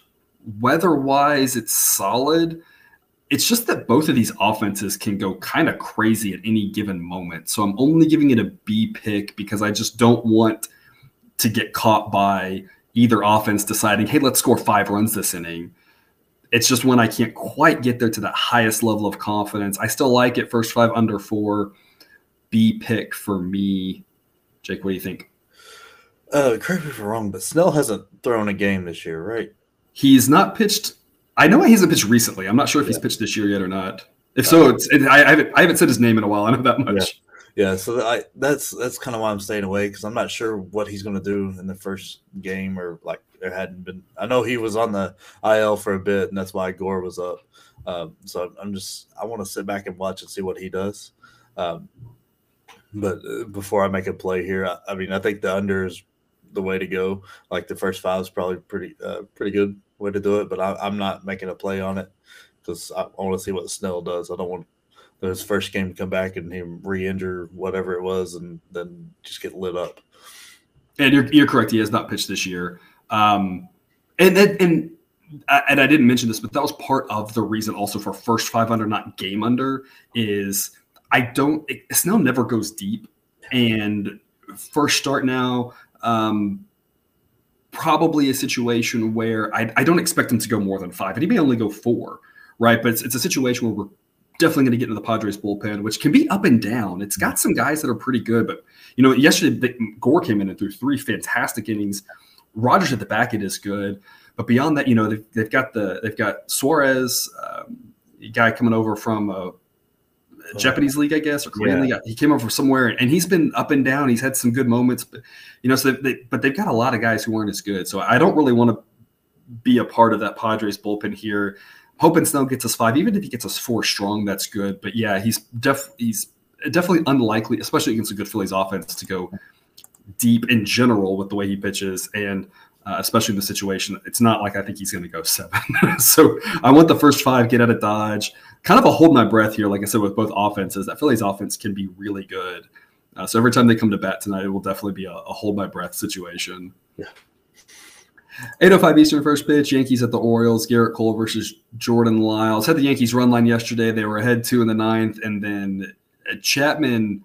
Weather 0.59 0.95
wise, 0.95 1.55
it's 1.55 1.73
solid. 1.73 2.61
It's 3.29 3.47
just 3.47 3.67
that 3.67 3.87
both 3.87 4.07
of 4.07 4.15
these 4.15 4.31
offenses 4.39 4.95
can 4.95 5.17
go 5.17 5.35
kind 5.35 5.67
of 5.67 5.77
crazy 5.79 6.33
at 6.33 6.39
any 6.45 6.69
given 6.69 7.01
moment. 7.01 7.49
So 7.49 7.61
I'm 7.61 7.77
only 7.77 8.07
giving 8.07 8.31
it 8.31 8.39
a 8.39 8.45
B 8.45 8.87
pick 8.87 9.35
because 9.35 9.61
I 9.61 9.71
just 9.71 9.97
don't 9.97 10.25
want 10.25 10.69
to 11.37 11.49
get 11.49 11.73
caught 11.73 12.11
by 12.11 12.63
either 12.93 13.21
offense 13.23 13.63
deciding, 13.63 14.07
hey, 14.07 14.19
let's 14.19 14.39
score 14.39 14.57
five 14.57 14.89
runs 14.89 15.13
this 15.13 15.33
inning. 15.33 15.73
It's 16.51 16.67
just 16.67 16.85
when 16.85 16.99
I 16.99 17.07
can't 17.07 17.35
quite 17.35 17.83
get 17.83 17.99
there 17.99 18.09
to 18.09 18.21
that 18.21 18.33
highest 18.33 18.81
level 18.81 19.05
of 19.05 19.19
confidence. 19.19 19.77
I 19.77 19.87
still 19.87 20.09
like 20.09 20.37
it 20.37 20.49
first 20.49 20.71
five 20.71 20.91
under 20.95 21.19
four. 21.19 21.73
B 22.49 22.79
pick 22.79 23.13
for 23.13 23.39
me. 23.39 24.05
Jake, 24.61 24.83
what 24.83 24.91
do 24.91 24.95
you 24.95 25.01
think? 25.01 25.29
Uh, 26.31 26.57
correct 26.59 26.85
me 26.85 26.89
if 26.89 26.99
I'm 26.99 27.05
wrong, 27.05 27.31
but 27.31 27.43
Snell 27.43 27.71
hasn't 27.71 28.05
thrown 28.23 28.47
a 28.47 28.53
game 28.53 28.85
this 28.85 29.05
year, 29.05 29.21
right? 29.21 29.53
He's 29.93 30.27
not 30.27 30.55
pitched. 30.55 30.93
I 31.37 31.47
know 31.47 31.61
he 31.61 31.71
hasn't 31.71 31.91
pitched 31.91 32.05
recently. 32.05 32.47
I'm 32.47 32.55
not 32.55 32.67
sure 32.67 32.81
if 32.81 32.87
yeah. 32.87 32.93
he's 32.93 32.99
pitched 32.99 33.19
this 33.19 33.37
year 33.37 33.47
yet 33.47 33.61
or 33.61 33.67
not. 33.67 34.05
If 34.35 34.47
so, 34.47 34.65
uh, 34.65 34.69
it's, 34.73 34.87
it, 34.91 35.03
I, 35.03 35.23
I, 35.23 35.29
haven't, 35.29 35.51
I 35.55 35.61
haven't 35.61 35.77
said 35.77 35.87
his 35.87 35.99
name 35.99 36.17
in 36.17 36.23
a 36.23 36.27
while. 36.27 36.45
I 36.45 36.51
know 36.51 36.61
that 36.63 36.79
much. 36.79 37.21
Yeah, 37.55 37.71
yeah 37.71 37.75
so 37.75 38.05
I, 38.05 38.23
that's 38.35 38.71
that's 38.71 38.97
kind 38.97 39.15
of 39.15 39.21
why 39.21 39.31
I'm 39.31 39.39
staying 39.39 39.63
away 39.63 39.87
because 39.87 40.03
I'm 40.03 40.13
not 40.13 40.31
sure 40.31 40.57
what 40.57 40.87
he's 40.87 41.03
going 41.03 41.15
to 41.15 41.21
do 41.21 41.57
in 41.59 41.67
the 41.67 41.75
first 41.75 42.21
game 42.41 42.77
or 42.77 42.99
like 43.03 43.21
there 43.39 43.53
hadn't 43.53 43.83
been. 43.83 44.03
I 44.17 44.25
know 44.25 44.43
he 44.43 44.57
was 44.57 44.75
on 44.75 44.91
the 44.91 45.15
IL 45.43 45.77
for 45.77 45.93
a 45.93 45.99
bit, 45.99 46.29
and 46.29 46.37
that's 46.37 46.53
why 46.53 46.71
Gore 46.71 47.01
was 47.01 47.19
up. 47.19 47.39
Um, 47.85 48.15
so 48.25 48.51
I'm 48.61 48.73
just 48.73 49.13
I 49.19 49.25
want 49.25 49.41
to 49.41 49.45
sit 49.45 49.65
back 49.65 49.87
and 49.87 49.97
watch 49.97 50.21
and 50.21 50.29
see 50.29 50.41
what 50.41 50.57
he 50.57 50.69
does. 50.69 51.11
Um, 51.55 51.89
but 52.93 53.19
uh, 53.25 53.45
before 53.45 53.83
I 53.83 53.87
make 53.87 54.07
a 54.07 54.13
play 54.13 54.45
here, 54.45 54.65
I, 54.65 54.77
I, 54.89 54.95
mean, 54.95 55.11
I 55.11 55.19
think 55.19 55.41
the 55.41 55.55
under 55.55 55.85
is 55.85 56.03
the 56.53 56.61
way 56.61 56.77
to 56.77 56.87
go. 56.87 57.23
Like 57.51 57.67
the 57.67 57.75
first 57.75 58.01
five 58.01 58.21
is 58.21 58.29
probably 58.29 58.57
pretty, 58.57 58.95
uh, 59.03 59.23
pretty 59.35 59.51
good 59.51 59.79
way 59.99 60.11
to 60.11 60.19
do 60.19 60.39
it. 60.41 60.49
But 60.49 60.59
I, 60.59 60.87
am 60.87 60.97
not 60.97 61.25
making 61.25 61.49
a 61.49 61.55
play 61.55 61.81
on 61.81 61.97
it 61.97 62.11
because 62.61 62.91
I, 62.95 63.03
I 63.03 63.07
want 63.17 63.37
to 63.37 63.43
see 63.43 63.51
what 63.51 63.69
Snell 63.69 64.01
does. 64.01 64.31
I 64.31 64.35
don't 64.35 64.49
want 64.49 64.67
his 65.21 65.43
first 65.43 65.73
game 65.73 65.89
to 65.89 65.95
come 65.95 66.09
back 66.09 66.35
and 66.35 66.53
him 66.53 66.79
re-injure 66.83 67.49
whatever 67.53 67.93
it 67.93 68.03
was 68.03 68.35
and 68.35 68.59
then 68.71 69.11
just 69.23 69.41
get 69.41 69.55
lit 69.55 69.75
up. 69.75 69.99
And 70.99 71.13
you're, 71.13 71.27
you're 71.27 71.47
correct. 71.47 71.71
He 71.71 71.79
has 71.79 71.91
not 71.91 72.09
pitched 72.09 72.27
this 72.27 72.45
year. 72.45 72.79
Um, 73.09 73.69
and 74.19 74.37
and, 74.37 74.61
and 74.61 74.91
and 75.49 75.81
I 75.81 75.87
didn't 75.87 76.07
mention 76.07 76.27
this, 76.27 76.39
but 76.39 76.53
that 76.53 76.61
was 76.61 76.71
part 76.73 77.05
of 77.09 77.33
the 77.33 77.41
reason 77.41 77.75
also 77.75 77.99
for 77.99 78.13
first 78.13 78.49
five 78.49 78.71
under, 78.71 78.85
not 78.85 79.17
game 79.17 79.43
under, 79.43 79.83
is 80.15 80.71
I 81.11 81.21
don't. 81.21 81.69
It, 81.69 81.83
Snell 81.91 82.19
never 82.19 82.43
goes 82.43 82.71
deep, 82.71 83.07
and 83.51 84.19
first 84.55 84.97
start 84.97 85.25
now. 85.25 85.73
Um, 86.01 86.65
probably 87.77 88.31
a 88.31 88.33
situation 88.33 89.13
where 89.13 89.53
I, 89.55 89.71
I 89.77 89.83
don't 89.83 89.99
expect 89.99 90.31
him 90.31 90.39
to 90.39 90.49
go 90.49 90.59
more 90.59 90.79
than 90.79 90.91
five, 90.91 91.15
and 91.15 91.21
he 91.21 91.29
may 91.29 91.37
only 91.37 91.55
go 91.55 91.69
four, 91.69 92.19
right? 92.57 92.81
But 92.81 92.93
it's, 92.93 93.03
it's 93.03 93.13
a 93.13 93.19
situation 93.19 93.67
where 93.67 93.75
we're 93.75 93.91
definitely 94.39 94.63
going 94.63 94.71
to 94.71 94.77
get 94.77 94.89
into 94.89 94.95
the 94.95 95.05
Padres 95.05 95.37
bullpen, 95.37 95.83
which 95.83 95.99
can 95.99 96.11
be 96.11 96.27
up 96.29 96.43
and 96.43 96.59
down. 96.59 97.03
It's 97.03 97.17
got 97.17 97.37
some 97.37 97.53
guys 97.53 97.81
that 97.81 97.89
are 97.89 97.95
pretty 97.95 98.19
good, 98.19 98.47
but 98.47 98.63
you 98.95 99.03
know, 99.03 99.11
yesterday 99.11 99.75
Gore 99.99 100.21
came 100.21 100.41
in 100.41 100.49
and 100.49 100.57
threw 100.57 100.71
three 100.71 100.97
fantastic 100.97 101.69
innings. 101.69 102.01
Rogers 102.55 102.91
at 102.91 102.99
the 102.99 103.05
back 103.05 103.35
end 103.35 103.43
is 103.43 103.59
good, 103.59 104.01
but 104.35 104.47
beyond 104.47 104.75
that, 104.77 104.87
you 104.87 104.95
know, 104.95 105.07
they've, 105.07 105.25
they've 105.33 105.49
got 105.51 105.73
the 105.73 105.99
they've 106.01 106.17
got 106.17 106.49
Suarez, 106.49 107.29
um, 107.43 107.77
guy 108.33 108.51
coming 108.51 108.73
over 108.73 108.95
from 108.95 109.29
uh, 109.29 109.51
Japanese 110.57 110.95
league, 110.95 111.13
I 111.13 111.19
guess, 111.19 111.45
or 111.45 111.49
Korean 111.49 111.87
yeah. 111.87 111.95
league. 111.95 112.01
He 112.05 112.15
came 112.15 112.31
over 112.31 112.39
from 112.39 112.49
somewhere, 112.49 112.87
and 112.87 113.09
he's 113.09 113.25
been 113.25 113.51
up 113.55 113.71
and 113.71 113.83
down. 113.83 114.09
He's 114.09 114.21
had 114.21 114.37
some 114.37 114.51
good 114.51 114.67
moments, 114.67 115.03
but 115.03 115.21
you 115.61 115.69
know, 115.69 115.75
so 115.75 115.91
they, 115.91 116.15
but 116.29 116.41
they've 116.41 116.55
got 116.55 116.67
a 116.67 116.73
lot 116.73 116.93
of 116.93 117.01
guys 117.01 117.23
who 117.23 117.35
aren't 117.35 117.49
as 117.49 117.61
good. 117.61 117.87
So 117.87 117.99
I 117.99 118.17
don't 118.17 118.35
really 118.35 118.53
want 118.53 118.71
to 118.71 118.83
be 119.63 119.77
a 119.77 119.85
part 119.85 120.13
of 120.13 120.19
that 120.21 120.35
Padres 120.37 120.77
bullpen 120.77 121.13
here. 121.13 121.57
Hoping 121.99 122.25
Snell 122.25 122.45
gets 122.45 122.63
us 122.65 122.75
five, 122.75 122.95
even 122.97 123.15
if 123.15 123.23
he 123.23 123.29
gets 123.29 123.45
us 123.45 123.57
four 123.57 123.83
strong, 123.83 124.25
that's 124.25 124.45
good. 124.45 124.81
But 124.81 124.95
yeah, 124.95 125.19
he's 125.19 125.39
def 125.59 125.89
he's 125.97 126.27
definitely 126.71 127.03
unlikely, 127.07 127.59
especially 127.59 127.93
against 127.93 128.11
a 128.11 128.15
good 128.15 128.27
Phillies 128.27 128.51
offense, 128.51 128.95
to 128.95 129.05
go 129.05 129.31
deep 130.17 130.49
in 130.49 130.65
general 130.65 131.17
with 131.17 131.29
the 131.29 131.35
way 131.35 131.47
he 131.47 131.55
pitches 131.55 132.09
and. 132.13 132.47
Uh, 132.87 132.95
especially 132.99 133.33
in 133.33 133.35
the 133.35 133.45
situation, 133.45 133.99
it's 134.05 134.21
not 134.21 134.41
like 134.41 134.55
I 134.55 134.61
think 134.61 134.77
he's 134.77 134.93
going 134.93 135.03
to 135.03 135.09
go 135.09 135.21
seven. 135.21 135.59
so 135.99 136.39
I 136.63 136.71
want 136.71 136.87
the 136.87 136.95
first 136.95 137.21
five, 137.21 137.49
get 137.49 137.59
out 137.59 137.69
of 137.69 137.81
Dodge 137.81 138.31
kind 138.63 138.79
of 138.79 138.85
a 138.85 138.91
hold 138.91 139.13
my 139.13 139.23
breath 139.23 139.55
here, 139.55 139.67
like 139.67 139.81
I 139.81 139.85
said, 139.85 140.01
with 140.01 140.15
both 140.15 140.31
offenses. 140.35 140.85
That 140.85 140.99
Phillies 140.99 141.21
offense 141.21 141.55
can 141.55 141.73
be 141.73 141.87
really 141.95 142.25
good. 142.25 142.67
Uh, 143.15 143.25
so 143.25 143.39
every 143.39 143.51
time 143.51 143.65
they 143.65 143.75
come 143.75 143.89
to 143.91 143.97
bat 143.97 144.21
tonight, 144.21 144.43
it 144.43 144.49
will 144.49 144.59
definitely 144.59 144.91
be 144.91 145.05
a, 145.05 145.13
a 145.13 145.33
hold 145.33 145.55
my 145.55 145.67
breath 145.67 145.95
situation. 145.95 146.73
Yeah. 146.97 147.07
805 148.61 148.97
Eastern 148.99 149.23
first 149.23 149.47
pitch, 149.47 149.71
Yankees 149.71 150.03
at 150.03 150.11
the 150.11 150.19
Orioles, 150.19 150.67
Gerrit 150.67 150.93
Cole 150.93 151.13
versus 151.13 151.55
Jordan 151.77 152.19
Lyles. 152.19 152.67
Had 152.67 152.75
the 152.75 152.83
Yankees 152.83 153.13
run 153.13 153.31
line 153.31 153.45
yesterday. 153.45 153.91
They 153.91 154.05
were 154.05 154.17
ahead 154.17 154.43
two 154.43 154.61
in 154.61 154.67
the 154.67 154.75
ninth. 154.75 155.19
And 155.23 155.43
then 155.43 155.95
uh, 156.29 156.35
Chapman, 156.41 157.23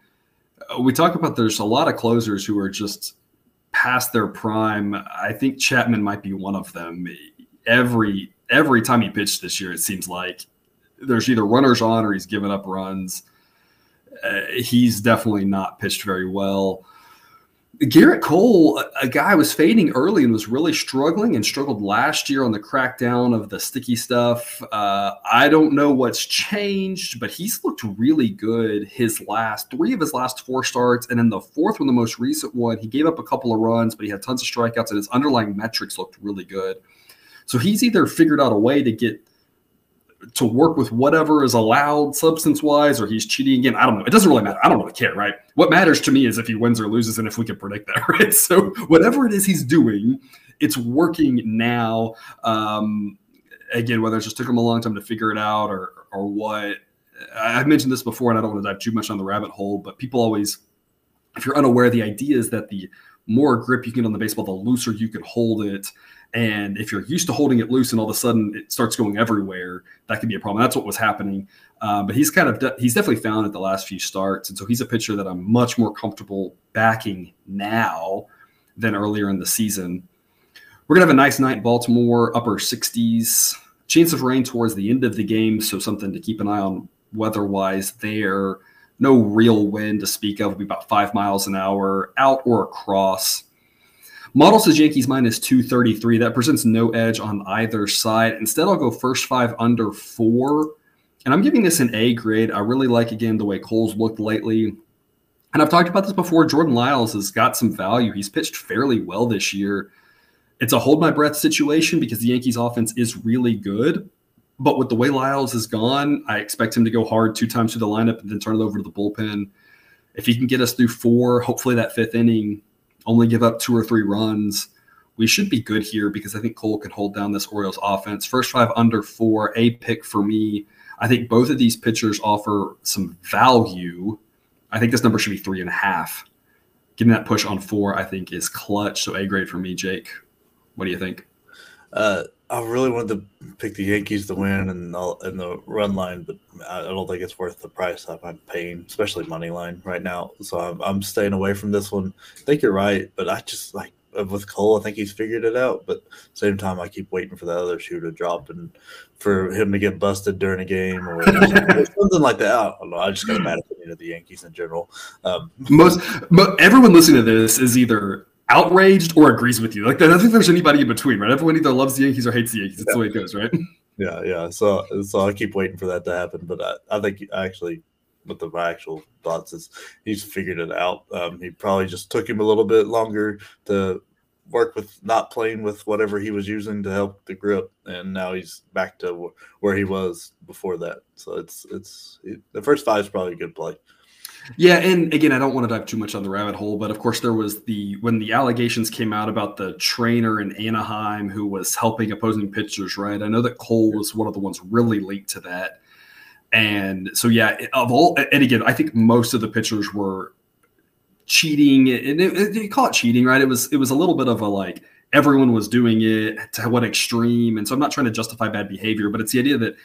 uh, 0.70 0.80
we 0.80 0.92
talk 0.92 1.16
about 1.16 1.36
there's 1.36 1.58
a 1.58 1.64
lot 1.64 1.88
of 1.88 1.96
closers 1.96 2.46
who 2.46 2.58
are 2.58 2.70
just 2.70 3.16
past 3.72 4.12
their 4.12 4.28
prime. 4.28 4.94
I 4.94 5.32
think 5.32 5.58
Chapman 5.58 6.02
might 6.02 6.22
be 6.22 6.32
one 6.32 6.54
of 6.54 6.72
them. 6.72 7.06
Every 7.66 8.32
every 8.50 8.82
time 8.82 9.00
he 9.00 9.10
pitched 9.10 9.42
this 9.42 9.60
year, 9.60 9.72
it 9.72 9.78
seems 9.80 10.08
like 10.08 10.46
there's 10.98 11.28
either 11.28 11.46
runners 11.46 11.82
on 11.82 12.04
or 12.04 12.12
he's 12.12 12.26
giving 12.26 12.50
up 12.50 12.66
runs. 12.66 13.22
uh, 14.22 14.42
he's 14.54 15.00
definitely 15.00 15.44
not 15.44 15.78
pitched 15.78 16.02
very 16.02 16.28
well. 16.28 16.84
Gerrit 17.82 18.20
Cole, 18.20 18.80
a 19.00 19.08
guy 19.08 19.34
was 19.34 19.52
fading 19.52 19.90
early 19.90 20.22
and 20.22 20.32
was 20.32 20.46
really 20.46 20.72
struggling 20.72 21.34
and 21.34 21.44
struggled 21.44 21.82
last 21.82 22.30
year 22.30 22.44
on 22.44 22.52
the 22.52 22.60
crackdown 22.60 23.34
of 23.34 23.48
the 23.48 23.58
sticky 23.58 23.96
stuff. 23.96 24.62
Uh, 24.70 25.14
I 25.30 25.48
don't 25.48 25.72
know 25.72 25.90
what's 25.90 26.24
changed, 26.24 27.18
but 27.18 27.32
he's 27.32 27.64
looked 27.64 27.82
really 27.82 28.28
good 28.28 28.86
his 28.86 29.20
last 29.26 29.68
three 29.72 29.92
of 29.92 29.98
his 29.98 30.12
last 30.12 30.46
four 30.46 30.62
starts. 30.62 31.08
And 31.08 31.18
in 31.18 31.28
the 31.28 31.40
fourth 31.40 31.80
one, 31.80 31.88
the 31.88 31.92
most 31.92 32.20
recent 32.20 32.54
one, 32.54 32.78
he 32.78 32.86
gave 32.86 33.06
up 33.06 33.18
a 33.18 33.24
couple 33.24 33.52
of 33.52 33.58
runs, 33.58 33.96
but 33.96 34.04
he 34.04 34.12
had 34.12 34.22
tons 34.22 34.42
of 34.42 34.48
strikeouts 34.48 34.90
and 34.90 34.96
his 34.96 35.08
underlying 35.08 35.56
metrics 35.56 35.98
looked 35.98 36.18
really 36.20 36.44
good. 36.44 36.76
So 37.46 37.58
he's 37.58 37.82
either 37.82 38.06
figured 38.06 38.40
out 38.40 38.52
a 38.52 38.56
way 38.56 38.84
to 38.84 38.92
get 38.92 39.20
to 40.34 40.44
work 40.44 40.76
with 40.76 40.92
whatever 40.92 41.42
is 41.44 41.54
allowed 41.54 42.14
substance 42.14 42.62
wise 42.62 43.00
or 43.00 43.06
he's 43.06 43.26
cheating 43.26 43.58
again. 43.58 43.74
I 43.74 43.86
don't 43.86 43.98
know. 43.98 44.04
It 44.04 44.10
doesn't 44.10 44.30
really 44.30 44.42
matter. 44.42 44.58
I 44.62 44.68
don't 44.68 44.78
really 44.78 44.92
care, 44.92 45.14
right? 45.14 45.34
What 45.54 45.70
matters 45.70 46.00
to 46.02 46.12
me 46.12 46.26
is 46.26 46.38
if 46.38 46.46
he 46.46 46.54
wins 46.54 46.80
or 46.80 46.88
loses 46.88 47.18
and 47.18 47.26
if 47.26 47.38
we 47.38 47.44
can 47.44 47.56
predict 47.56 47.88
that, 47.88 48.08
right? 48.08 48.32
So 48.32 48.70
whatever 48.86 49.26
it 49.26 49.32
is 49.32 49.44
he's 49.44 49.64
doing, 49.64 50.20
it's 50.60 50.76
working 50.76 51.40
now. 51.44 52.14
Um, 52.44 53.18
again, 53.72 54.02
whether 54.02 54.18
it 54.18 54.22
just 54.22 54.36
took 54.36 54.48
him 54.48 54.58
a 54.58 54.62
long 54.62 54.80
time 54.80 54.94
to 54.94 55.00
figure 55.00 55.32
it 55.32 55.38
out 55.38 55.68
or 55.68 55.92
or 56.12 56.26
what. 56.28 56.78
I've 57.34 57.68
mentioned 57.68 57.92
this 57.92 58.02
before 58.02 58.30
and 58.30 58.38
I 58.38 58.42
don't 58.42 58.52
want 58.52 58.64
to 58.64 58.72
dive 58.72 58.80
too 58.80 58.90
much 58.90 59.08
on 59.08 59.16
the 59.16 59.24
rabbit 59.24 59.50
hole, 59.50 59.78
but 59.78 59.96
people 59.96 60.20
always, 60.20 60.58
if 61.36 61.46
you're 61.46 61.56
unaware, 61.56 61.88
the 61.88 62.02
idea 62.02 62.36
is 62.36 62.50
that 62.50 62.68
the 62.68 62.88
more 63.26 63.56
grip 63.56 63.86
you 63.86 63.92
get 63.92 64.04
on 64.04 64.12
the 64.12 64.18
baseball, 64.18 64.44
the 64.44 64.50
looser 64.50 64.92
you 64.92 65.08
can 65.08 65.22
hold 65.22 65.64
it. 65.64 65.86
And 66.34 66.78
if 66.78 66.90
you're 66.90 67.04
used 67.04 67.26
to 67.26 67.32
holding 67.32 67.58
it 67.58 67.70
loose 67.70 67.92
and 67.92 68.00
all 68.00 68.08
of 68.08 68.14
a 68.14 68.18
sudden 68.18 68.54
it 68.54 68.72
starts 68.72 68.96
going 68.96 69.18
everywhere, 69.18 69.82
that 70.08 70.20
could 70.20 70.30
be 70.30 70.34
a 70.34 70.40
problem. 70.40 70.62
That's 70.62 70.74
what 70.74 70.86
was 70.86 70.96
happening. 70.96 71.46
Uh, 71.82 72.02
but 72.02 72.14
he's 72.14 72.30
kind 72.30 72.48
of 72.48 72.58
de- 72.58 72.74
he's 72.78 72.94
definitely 72.94 73.22
found 73.22 73.46
it 73.46 73.52
the 73.52 73.60
last 73.60 73.86
few 73.86 73.98
starts, 73.98 74.48
and 74.48 74.56
so 74.56 74.64
he's 74.64 74.80
a 74.80 74.86
pitcher 74.86 75.16
that 75.16 75.26
I'm 75.26 75.50
much 75.50 75.78
more 75.78 75.92
comfortable 75.92 76.54
backing 76.72 77.34
now 77.46 78.26
than 78.76 78.94
earlier 78.94 79.28
in 79.28 79.38
the 79.38 79.46
season. 79.46 80.06
We're 80.86 80.96
gonna 80.96 81.06
have 81.06 81.14
a 81.14 81.16
nice 81.16 81.38
night 81.38 81.58
in 81.58 81.62
Baltimore, 81.62 82.34
upper 82.36 82.52
60s, 82.52 83.54
chance 83.88 84.12
of 84.12 84.22
rain 84.22 84.44
towards 84.44 84.74
the 84.74 84.88
end 84.88 85.04
of 85.04 85.16
the 85.16 85.24
game, 85.24 85.60
so 85.60 85.78
something 85.78 86.12
to 86.12 86.20
keep 86.20 86.40
an 86.40 86.48
eye 86.48 86.60
on 86.60 86.88
weather-wise 87.12 87.92
there. 87.92 88.58
No 88.98 89.20
real 89.20 89.66
wind 89.66 90.00
to 90.00 90.06
speak 90.06 90.40
of. 90.40 90.52
It'll 90.52 90.58
be 90.58 90.64
about 90.64 90.88
five 90.88 91.12
miles 91.12 91.46
an 91.46 91.56
hour 91.56 92.12
out 92.16 92.42
or 92.46 92.62
across. 92.62 93.44
Model 94.34 94.58
says 94.58 94.78
Yankees 94.78 95.08
minus 95.08 95.38
233. 95.38 96.18
That 96.18 96.32
presents 96.32 96.64
no 96.64 96.90
edge 96.90 97.20
on 97.20 97.42
either 97.46 97.86
side. 97.86 98.34
Instead, 98.34 98.66
I'll 98.66 98.76
go 98.76 98.90
first 98.90 99.26
five 99.26 99.54
under 99.58 99.92
four. 99.92 100.74
And 101.24 101.34
I'm 101.34 101.42
giving 101.42 101.62
this 101.62 101.80
an 101.80 101.94
A 101.94 102.14
grade. 102.14 102.50
I 102.50 102.60
really 102.60 102.86
like, 102.86 103.12
again, 103.12 103.36
the 103.36 103.44
way 103.44 103.58
Cole's 103.58 103.94
looked 103.94 104.18
lately. 104.18 104.74
And 105.52 105.62
I've 105.62 105.68
talked 105.68 105.88
about 105.88 106.04
this 106.04 106.14
before. 106.14 106.46
Jordan 106.46 106.74
Lyles 106.74 107.12
has 107.12 107.30
got 107.30 107.56
some 107.56 107.76
value. 107.76 108.12
He's 108.12 108.30
pitched 108.30 108.56
fairly 108.56 109.00
well 109.00 109.26
this 109.26 109.52
year. 109.52 109.90
It's 110.60 110.72
a 110.72 110.78
hold 110.78 111.00
my 111.00 111.10
breath 111.10 111.36
situation 111.36 112.00
because 112.00 112.20
the 112.20 112.28
Yankees 112.28 112.56
offense 112.56 112.94
is 112.96 113.22
really 113.24 113.54
good. 113.54 114.08
But 114.58 114.78
with 114.78 114.88
the 114.88 114.94
way 114.94 115.10
Lyles 115.10 115.52
has 115.52 115.66
gone, 115.66 116.24
I 116.26 116.38
expect 116.38 116.76
him 116.76 116.84
to 116.84 116.90
go 116.90 117.04
hard 117.04 117.34
two 117.34 117.46
times 117.46 117.72
through 117.72 117.80
the 117.80 117.86
lineup 117.86 118.20
and 118.20 118.30
then 118.30 118.40
turn 118.40 118.56
it 118.56 118.64
over 118.64 118.78
to 118.78 118.82
the 118.82 118.90
bullpen. 118.90 119.50
If 120.14 120.24
he 120.24 120.34
can 120.34 120.46
get 120.46 120.60
us 120.60 120.72
through 120.72 120.88
four, 120.88 121.40
hopefully 121.40 121.74
that 121.74 121.94
fifth 121.94 122.14
inning, 122.14 122.62
only 123.06 123.26
give 123.26 123.42
up 123.42 123.58
two 123.58 123.76
or 123.76 123.84
three 123.84 124.02
runs. 124.02 124.68
We 125.16 125.26
should 125.26 125.50
be 125.50 125.60
good 125.60 125.82
here 125.82 126.08
because 126.10 126.34
I 126.34 126.40
think 126.40 126.56
Cole 126.56 126.78
can 126.78 126.90
hold 126.90 127.14
down 127.14 127.32
this 127.32 127.46
Orioles 127.46 127.78
offense. 127.82 128.24
First 128.24 128.50
five 128.50 128.70
under 128.76 129.02
four, 129.02 129.52
a 129.56 129.70
pick 129.70 130.04
for 130.04 130.22
me. 130.22 130.66
I 130.98 131.08
think 131.08 131.28
both 131.28 131.50
of 131.50 131.58
these 131.58 131.76
pitchers 131.76 132.20
offer 132.22 132.76
some 132.82 133.18
value. 133.22 134.18
I 134.70 134.78
think 134.78 134.92
this 134.92 135.02
number 135.02 135.18
should 135.18 135.30
be 135.30 135.36
three 135.36 135.60
and 135.60 135.68
a 135.68 135.72
half. 135.72 136.24
Getting 136.96 137.12
that 137.12 137.26
push 137.26 137.44
on 137.44 137.58
four, 137.58 137.98
I 137.98 138.04
think, 138.04 138.32
is 138.32 138.48
clutch. 138.48 139.02
So 139.02 139.16
A 139.16 139.26
grade 139.26 139.48
for 139.48 139.58
me, 139.58 139.74
Jake. 139.74 140.08
What 140.76 140.86
do 140.86 140.90
you 140.90 140.98
think? 140.98 141.26
Uh, 141.92 142.24
I 142.52 142.60
really 142.62 142.90
wanted 142.90 143.08
to 143.08 143.50
pick 143.56 143.74
the 143.74 143.84
Yankees 143.84 144.26
to 144.26 144.34
win 144.34 144.68
and 144.68 144.94
in 145.24 145.36
the 145.38 145.62
run 145.64 145.94
line, 145.94 146.22
but 146.22 146.36
I 146.68 146.82
don't 146.82 147.08
think 147.08 147.22
it's 147.22 147.38
worth 147.38 147.62
the 147.62 147.68
price 147.68 148.06
I'm 148.08 148.36
paying, 148.46 148.84
especially 148.86 149.24
money 149.24 149.48
line 149.48 149.80
right 149.84 150.02
now. 150.02 150.32
So 150.42 150.60
I'm, 150.60 150.82
I'm 150.82 151.02
staying 151.02 151.32
away 151.32 151.54
from 151.54 151.72
this 151.72 151.90
one. 151.90 152.12
I 152.36 152.44
think 152.44 152.60
you're 152.60 152.72
right, 152.72 153.10
but 153.16 153.30
I 153.30 153.40
just 153.40 153.74
like 153.74 153.94
with 154.12 154.46
Cole, 154.52 154.78
I 154.78 154.82
think 154.82 154.96
he's 154.96 155.12
figured 155.12 155.46
it 155.46 155.56
out. 155.56 155.84
But 155.86 156.02
same 156.34 156.58
time, 156.58 156.78
I 156.78 156.88
keep 156.88 157.10
waiting 157.10 157.38
for 157.38 157.46
the 157.46 157.58
other 157.58 157.78
shoe 157.78 158.00
to 158.00 158.10
drop 158.10 158.50
and 158.50 158.70
for 159.16 159.50
him 159.50 159.72
to 159.72 159.78
get 159.78 159.98
busted 159.98 160.38
during 160.38 160.60
a 160.60 160.64
game 160.66 161.08
or 161.08 161.22
something 161.24 162.20
like 162.20 162.36
that. 162.36 162.54
I 162.54 162.74
don't 162.80 162.90
know. 162.90 162.98
I 162.98 163.10
just 163.12 163.26
got 163.26 163.40
a 163.40 163.44
bad 163.44 163.60
opinion 163.60 163.92
of 163.92 163.98
the 163.98 164.08
Yankees 164.08 164.44
in 164.44 164.52
general. 164.52 164.90
Um, 165.24 165.50
Most, 165.70 166.00
but 166.30 166.60
everyone 166.60 166.92
listening 166.92 167.24
to 167.24 167.40
this 167.40 167.58
is 167.58 167.78
either 167.78 168.26
outraged 168.52 169.16
or 169.16 169.30
agrees 169.30 169.60
with 169.60 169.74
you. 169.74 169.86
Like 169.86 170.00
I 170.02 170.06
don't 170.06 170.20
think 170.20 170.32
there's 170.32 170.48
anybody 170.48 170.82
in 170.82 170.88
between, 170.88 171.18
right? 171.18 171.30
Everyone 171.30 171.56
either 171.56 171.72
loves 171.72 171.96
the 171.96 172.04
Yankees 172.04 172.26
or 172.26 172.32
hates 172.32 172.52
the 172.52 172.58
Yankees. 172.58 172.78
That's 172.78 172.88
yeah. 172.88 172.92
the 172.92 172.98
way 173.00 173.06
it 173.06 173.14
goes, 173.14 173.34
right? 173.34 173.50
Yeah, 173.98 174.22
yeah. 174.24 174.48
So 174.48 174.86
so 175.02 175.28
I 175.28 175.34
keep 175.34 175.54
waiting 175.54 175.76
for 175.76 175.84
that 175.86 176.04
to 176.06 176.12
happen, 176.12 176.40
but 176.44 176.62
I, 176.64 176.96
I 176.96 177.00
think 177.00 177.22
actually 177.34 177.82
with 178.26 178.38
the 178.38 178.48
my 178.48 178.70
actual 178.70 179.02
thoughts 179.22 179.52
is 179.52 179.68
he's 180.04 180.24
figured 180.24 180.58
it 180.58 180.72
out. 180.72 181.04
Um, 181.12 181.38
he 181.40 181.50
probably 181.50 181.86
just 181.86 182.10
took 182.10 182.28
him 182.28 182.40
a 182.40 182.44
little 182.44 182.64
bit 182.64 182.86
longer 182.86 183.38
to 183.66 184.02
work 184.50 184.74
with 184.74 184.98
not 185.02 185.30
playing 185.30 185.62
with 185.62 185.86
whatever 185.86 186.18
he 186.18 186.30
was 186.30 186.48
using 186.48 186.82
to 186.82 186.90
help 186.90 187.24
the 187.26 187.34
grip, 187.34 187.70
and 187.86 188.12
now 188.12 188.32
he's 188.32 188.62
back 188.72 188.98
to 189.00 189.32
where 189.60 189.76
he 189.76 189.84
was 189.84 190.32
before 190.46 190.76
that. 190.78 190.98
So 191.14 191.34
it's 191.34 191.66
it's 191.70 192.18
it, 192.24 192.40
the 192.52 192.62
first 192.62 192.84
five 192.84 193.04
is 193.04 193.10
probably 193.10 193.34
a 193.34 193.36
good 193.36 193.54
play. 193.54 193.76
Yeah, 194.56 194.78
and 194.78 195.12
again, 195.14 195.32
I 195.32 195.38
don't 195.38 195.54
want 195.54 195.68
to 195.68 195.74
dive 195.76 195.86
too 195.86 195.96
much 195.96 196.14
on 196.14 196.22
the 196.22 196.30
rabbit 196.30 196.54
hole, 196.54 196.76
but 196.76 196.90
of 196.90 196.98
course, 196.98 197.20
there 197.20 197.32
was 197.32 197.62
the 197.64 197.96
when 198.00 198.18
the 198.18 198.32
allegations 198.32 198.90
came 198.90 199.12
out 199.12 199.28
about 199.28 199.56
the 199.56 199.74
trainer 199.74 200.40
in 200.40 200.54
Anaheim 200.56 201.28
who 201.28 201.46
was 201.46 201.74
helping 201.74 202.12
opposing 202.12 202.50
pitchers. 202.50 202.96
Right, 202.96 203.22
I 203.22 203.28
know 203.28 203.42
that 203.42 203.58
Cole 203.58 203.92
was 203.92 204.14
one 204.14 204.26
of 204.26 204.34
the 204.34 204.40
ones 204.40 204.60
really 204.68 205.00
linked 205.00 205.30
to 205.30 205.40
that, 205.40 205.80
and 206.52 207.10
so 207.14 207.28
yeah, 207.28 207.56
of 207.72 207.92
all, 207.92 208.16
and 208.32 208.42
again, 208.42 208.62
I 208.64 208.72
think 208.72 208.94
most 208.94 209.34
of 209.34 209.40
the 209.40 209.48
pitchers 209.48 209.94
were 209.94 210.34
cheating, 211.26 211.88
and 211.90 212.20
you 212.54 212.68
call 212.68 212.86
it 212.86 212.92
cheating, 212.92 213.24
right? 213.24 213.40
It 213.40 213.48
was 213.48 213.72
it 213.72 213.76
was 213.76 213.90
a 213.90 213.94
little 213.94 214.16
bit 214.16 214.28
of 214.28 214.40
a 214.40 214.48
like 214.48 214.82
everyone 215.12 215.52
was 215.52 215.68
doing 215.68 216.00
it 216.02 216.52
to 216.54 216.68
what 216.68 216.84
extreme, 216.84 217.58
and 217.58 217.66
so 217.66 217.74
I'm 217.74 217.80
not 217.80 217.92
trying 217.92 218.06
to 218.06 218.12
justify 218.12 218.48
bad 218.48 218.68
behavior, 218.68 219.08
but 219.08 219.20
it's 219.20 219.32
the 219.32 219.38
idea 219.38 219.58
that 219.58 219.76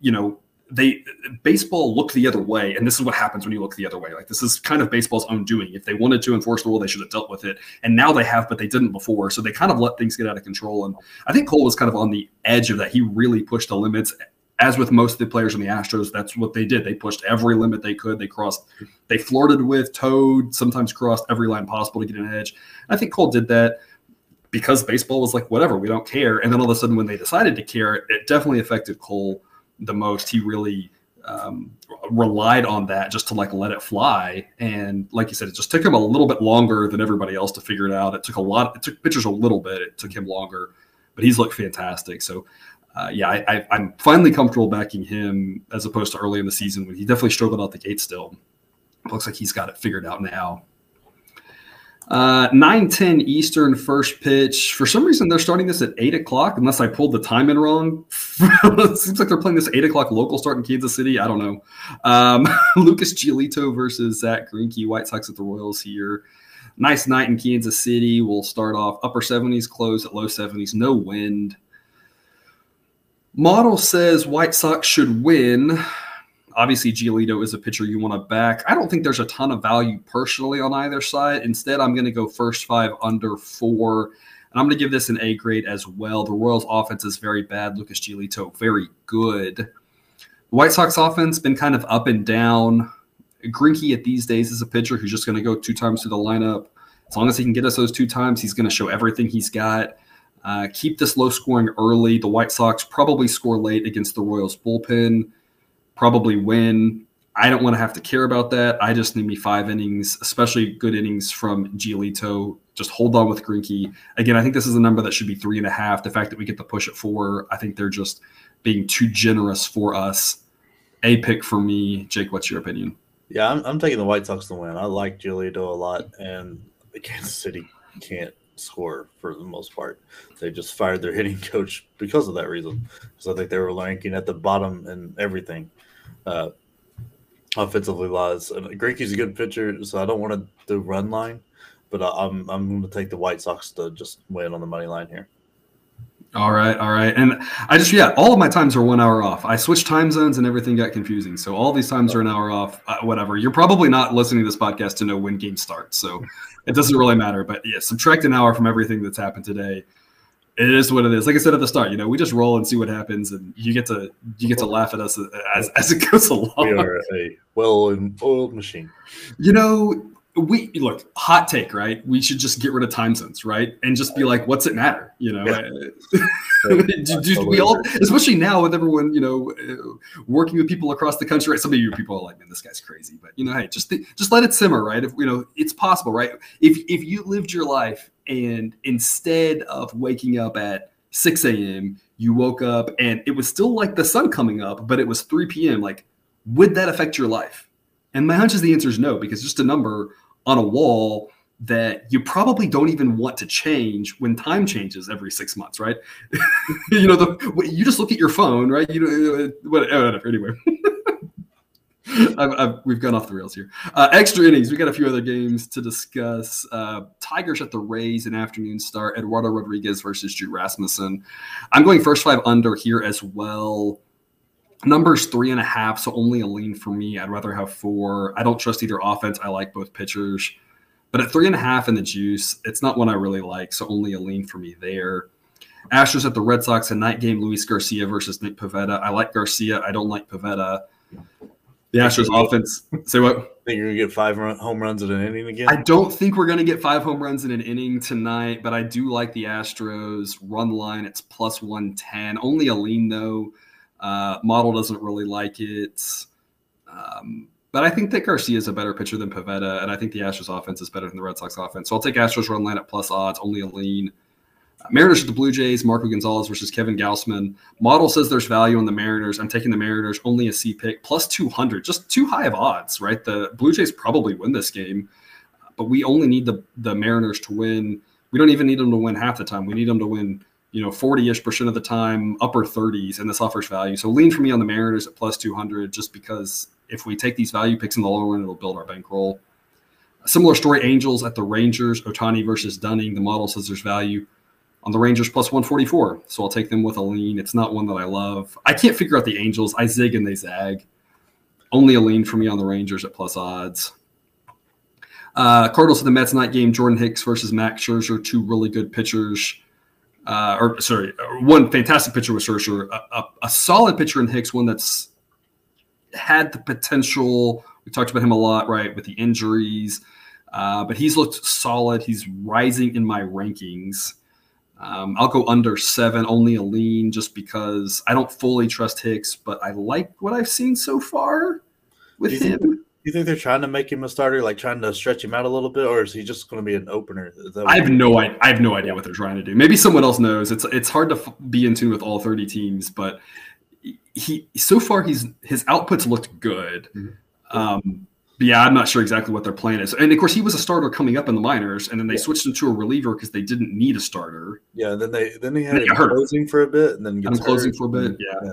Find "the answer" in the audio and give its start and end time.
198.60-198.88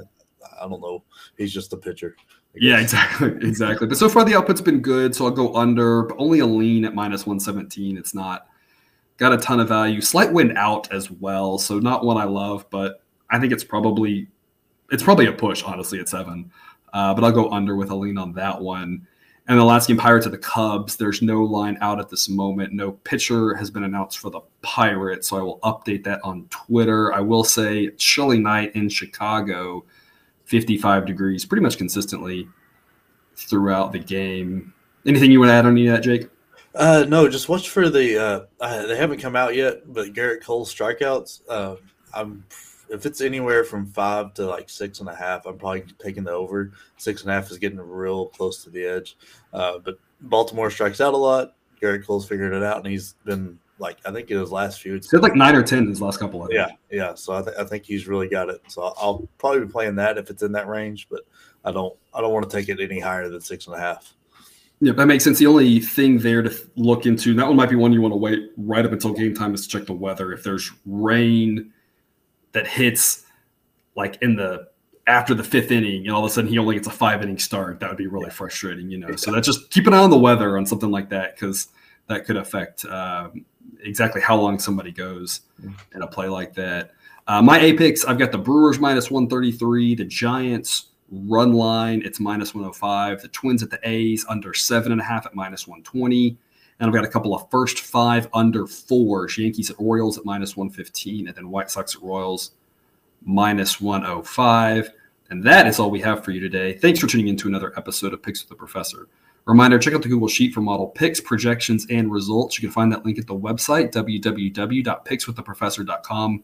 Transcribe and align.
I 0.61 0.67
don't 0.69 0.81
know. 0.81 1.03
He's 1.37 1.53
just 1.53 1.73
a 1.73 1.77
pitcher. 1.77 2.15
Yeah, 2.55 2.79
exactly, 2.79 3.27
exactly. 3.41 3.87
But 3.87 3.97
so 3.97 4.07
far 4.07 4.23
the 4.23 4.35
output's 4.35 4.61
been 4.61 4.81
good, 4.81 5.15
so 5.15 5.25
I'll 5.25 5.31
go 5.31 5.53
under, 5.55 6.03
but 6.03 6.15
only 6.17 6.39
a 6.39 6.45
lean 6.45 6.85
at 6.85 6.95
minus 6.95 7.25
one 7.25 7.39
seventeen. 7.39 7.97
It's 7.97 8.13
not 8.13 8.47
got 9.17 9.33
a 9.33 9.37
ton 9.37 9.59
of 9.59 9.67
value. 9.67 10.01
Slight 10.01 10.31
wind 10.31 10.57
out 10.57 10.91
as 10.93 11.11
well, 11.11 11.57
so 11.57 11.79
not 11.79 12.05
one 12.05 12.17
I 12.17 12.25
love, 12.25 12.65
but 12.69 13.01
I 13.29 13.39
think 13.39 13.51
it's 13.51 13.63
probably 13.63 14.27
it's 14.91 15.03
probably 15.03 15.25
a 15.25 15.33
push, 15.33 15.63
honestly, 15.63 15.99
at 15.99 16.07
seven. 16.07 16.51
Uh, 16.93 17.13
but 17.13 17.23
I'll 17.23 17.31
go 17.31 17.49
under 17.49 17.75
with 17.75 17.89
a 17.89 17.95
lean 17.95 18.17
on 18.17 18.33
that 18.33 18.61
one. 18.61 19.07
And 19.47 19.59
the 19.59 19.63
last 19.63 19.87
game, 19.89 19.97
Pirates 19.97 20.25
of 20.25 20.31
the 20.31 20.37
Cubs. 20.37 20.95
There's 20.95 21.21
no 21.21 21.43
line 21.43 21.77
out 21.81 21.99
at 21.99 22.09
this 22.09 22.29
moment. 22.29 22.71
No 22.71 22.91
pitcher 22.91 23.53
has 23.55 23.69
been 23.69 23.83
announced 23.83 24.19
for 24.19 24.29
the 24.29 24.39
Pirates, 24.61 25.27
so 25.27 25.37
I 25.37 25.41
will 25.41 25.59
update 25.59 26.05
that 26.05 26.21
on 26.23 26.47
Twitter. 26.49 27.13
I 27.13 27.19
will 27.19 27.43
say 27.43 27.89
chilly 27.97 28.39
night 28.39 28.73
in 28.73 28.87
Chicago 28.87 29.83
55 30.45 31.05
degrees 31.05 31.45
pretty 31.45 31.61
much 31.61 31.77
consistently 31.77 32.47
throughout 33.35 33.91
the 33.91 33.99
game. 33.99 34.73
Anything 35.05 35.31
you 35.31 35.39
want 35.39 35.49
to 35.49 35.53
add 35.53 35.65
on 35.65 35.73
any 35.73 35.87
of 35.87 35.95
that, 35.95 36.03
Jake? 36.03 36.29
Uh, 36.75 37.05
no, 37.07 37.27
just 37.27 37.49
watch 37.49 37.69
for 37.69 37.89
the. 37.89 38.17
Uh, 38.17 38.45
uh, 38.61 38.85
they 38.87 38.95
haven't 38.95 39.19
come 39.19 39.35
out 39.35 39.55
yet, 39.55 39.93
but 39.93 40.13
Gerrit 40.13 40.41
Cole 40.43 40.65
strikeouts. 40.65 41.41
Uh, 41.49 41.75
I'm 42.13 42.45
if 42.93 43.05
it's 43.07 43.21
anywhere 43.21 43.63
from 43.63 43.87
five 43.87 44.33
to 44.35 44.45
like 44.45 44.69
six 44.69 44.99
and 44.99 45.09
a 45.09 45.15
half, 45.15 45.45
I'm 45.45 45.57
probably 45.57 45.83
taking 45.97 46.23
the 46.23 46.31
over. 46.31 46.71
Six 46.97 47.23
and 47.23 47.31
a 47.31 47.33
half 47.33 47.49
is 47.49 47.57
getting 47.57 47.79
real 47.79 48.27
close 48.27 48.63
to 48.63 48.69
the 48.69 48.85
edge. 48.85 49.17
Uh, 49.51 49.79
but 49.79 49.97
Baltimore 50.21 50.69
strikes 50.69 51.01
out 51.01 51.13
a 51.13 51.17
lot. 51.17 51.55
Gerrit 51.81 52.05
Cole's 52.05 52.27
figured 52.27 52.53
it 52.53 52.63
out, 52.63 52.77
and 52.77 52.87
he's 52.87 53.15
been 53.25 53.59
like 53.79 53.97
I 54.05 54.11
think 54.11 54.29
in 54.29 54.39
his 54.39 54.51
last 54.51 54.79
few. 54.79 54.95
It's 54.95 55.11
like 55.11 55.35
nine 55.35 55.55
or 55.55 55.63
ten 55.63 55.79
in 55.79 55.89
his 55.89 56.01
last 56.01 56.19
couple. 56.19 56.45
of 56.45 56.51
Yeah, 56.51 56.69
yeah. 56.91 57.15
So 57.15 57.33
I, 57.33 57.41
th- 57.41 57.57
I 57.57 57.63
think 57.63 57.83
he's 57.83 58.07
really 58.07 58.29
got 58.29 58.49
it. 58.49 58.61
So 58.67 58.83
I'll, 58.83 58.95
I'll 58.97 59.29
probably 59.39 59.61
be 59.61 59.71
playing 59.71 59.95
that 59.95 60.17
if 60.17 60.29
it's 60.29 60.43
in 60.43 60.51
that 60.53 60.67
range, 60.67 61.07
but 61.09 61.21
I 61.65 61.71
don't 61.71 61.95
I 62.13 62.21
don't 62.21 62.31
want 62.31 62.49
to 62.49 62.55
take 62.55 62.69
it 62.69 62.79
any 62.79 62.99
higher 62.99 63.27
than 63.27 63.41
six 63.41 63.65
and 63.65 63.75
a 63.75 63.79
half. 63.79 64.13
Yeah, 64.79 64.93
that 64.93 65.05
makes 65.05 65.23
sense. 65.23 65.39
The 65.39 65.47
only 65.47 65.79
thing 65.79 66.19
there 66.19 66.41
to 66.41 66.53
look 66.75 67.05
into, 67.05 67.33
that 67.35 67.47
one 67.47 67.55
might 67.55 67.69
be 67.69 67.75
one 67.75 67.93
you 67.93 68.01
want 68.01 68.11
to 68.11 68.17
wait 68.17 68.51
right 68.57 68.85
up 68.85 68.91
until 68.91 69.13
game 69.13 69.33
time 69.33 69.53
is 69.53 69.65
to 69.65 69.77
check 69.77 69.87
the 69.87 69.93
weather. 69.93 70.33
If 70.33 70.43
there's 70.43 70.71
rain 70.85 71.71
that 72.53 72.67
hits 72.67 73.25
like 73.95 74.17
in 74.21 74.35
the 74.35 74.67
after 75.05 75.33
the 75.33 75.43
fifth 75.43 75.71
inning, 75.71 76.05
and 76.05 76.15
all 76.15 76.23
of 76.23 76.31
a 76.31 76.33
sudden 76.33 76.49
he 76.49 76.57
only 76.57 76.75
gets 76.75 76.87
a 76.87 76.91
five 76.91 77.21
inning 77.21 77.37
start, 77.37 77.79
that 77.79 77.89
would 77.89 77.97
be 77.97 78.07
really 78.07 78.29
frustrating, 78.29 78.89
you 78.89 78.97
know. 78.97 79.15
So 79.15 79.31
that 79.31 79.43
just 79.43 79.69
keep 79.69 79.85
an 79.85 79.93
eye 79.93 79.97
on 79.97 80.09
the 80.09 80.17
weather 80.17 80.57
on 80.57 80.65
something 80.65 80.91
like 80.91 81.09
that 81.09 81.35
because 81.35 81.67
that 82.07 82.25
could 82.25 82.37
affect 82.37 82.85
um, 82.85 83.45
exactly 83.81 84.21
how 84.21 84.37
long 84.37 84.59
somebody 84.59 84.91
goes 84.91 85.41
in 85.93 86.01
a 86.01 86.07
play 86.07 86.27
like 86.27 86.53
that. 86.53 86.91
Uh, 87.27 87.41
my 87.41 87.59
Apex, 87.59 88.05
I've 88.05 88.17
got 88.17 88.31
the 88.31 88.37
Brewers 88.37 88.79
minus 88.79 89.09
133, 89.09 89.95
the 89.95 90.05
Giants 90.05 90.87
run 91.09 91.53
line, 91.53 92.01
it's 92.03 92.19
minus 92.19 92.53
105, 92.53 93.21
the 93.21 93.27
Twins 93.29 93.63
at 93.63 93.69
the 93.69 93.79
A's 93.83 94.25
under 94.27 94.53
seven 94.53 94.91
and 94.91 94.99
a 94.99 95.03
half 95.03 95.25
at 95.25 95.35
minus 95.35 95.67
120. 95.67 96.37
And 96.79 96.87
I've 96.87 96.93
got 96.93 97.05
a 97.05 97.09
couple 97.09 97.35
of 97.35 97.49
first 97.49 97.79
five 97.79 98.27
under 98.33 98.67
fours 98.67 99.37
Yankees 99.37 99.69
at 99.69 99.79
Orioles 99.79 100.17
at 100.17 100.25
minus 100.25 100.57
115, 100.57 101.27
and 101.27 101.35
then 101.35 101.49
White 101.49 101.69
Sox 101.69 101.95
at 101.95 102.01
Royals 102.01 102.51
minus 103.23 103.79
105. 103.79 104.91
And 105.29 105.43
that 105.43 105.67
is 105.67 105.79
all 105.79 105.89
we 105.89 106.01
have 106.01 106.23
for 106.23 106.31
you 106.31 106.39
today. 106.39 106.73
Thanks 106.73 106.99
for 106.99 107.07
tuning 107.07 107.27
in 107.27 107.37
to 107.37 107.47
another 107.47 107.73
episode 107.77 108.13
of 108.13 108.21
Picks 108.21 108.41
with 108.41 108.49
the 108.49 108.55
Professor. 108.55 109.07
Reminder 109.45 109.77
check 109.77 109.93
out 109.93 110.01
the 110.01 110.07
Google 110.07 110.29
Sheet 110.29 110.53
for 110.53 110.61
model 110.61 110.87
picks, 110.87 111.19
projections, 111.19 111.85
and 111.89 112.09
results. 112.11 112.57
You 112.57 112.67
can 112.67 112.71
find 112.71 112.89
that 112.93 113.03
link 113.03 113.19
at 113.19 113.27
the 113.27 113.35
website, 113.35 113.91
www.pickswiththeprofessor.com. 113.91 116.43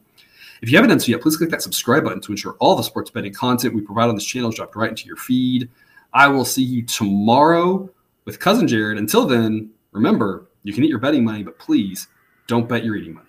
If 0.61 0.69
you 0.69 0.75
haven't 0.75 0.89
done 0.89 0.99
so 0.99 1.11
yet, 1.11 1.21
please 1.21 1.37
click 1.37 1.49
that 1.51 1.61
subscribe 1.61 2.03
button 2.03 2.19
to 2.19 2.33
ensure 2.33 2.57
all 2.59 2.75
the 2.75 2.83
sports 2.83 3.09
betting 3.09 3.33
content 3.33 3.73
we 3.73 3.79
provide 3.79 4.09
on 4.09 4.15
this 4.15 4.25
channel 4.25 4.49
is 4.49 4.55
dropped 4.55 4.75
right 4.75 4.89
into 4.89 5.05
your 5.05 5.15
feed. 5.15 5.69
I 6.11 6.27
will 6.27 6.43
see 6.43 6.63
you 6.63 6.83
tomorrow 6.83 7.89
with 8.25 8.41
Cousin 8.41 8.67
Jared. 8.67 8.97
Until 8.97 9.25
then, 9.25 9.69
remember, 9.91 10.49
you 10.63 10.73
can 10.73 10.83
eat 10.83 10.89
your 10.89 10.99
betting 10.99 11.23
money, 11.23 11.43
but 11.43 11.59
please 11.59 12.07
don't 12.47 12.67
bet 12.67 12.83
your 12.83 12.95
eating 12.95 13.13
money. 13.13 13.28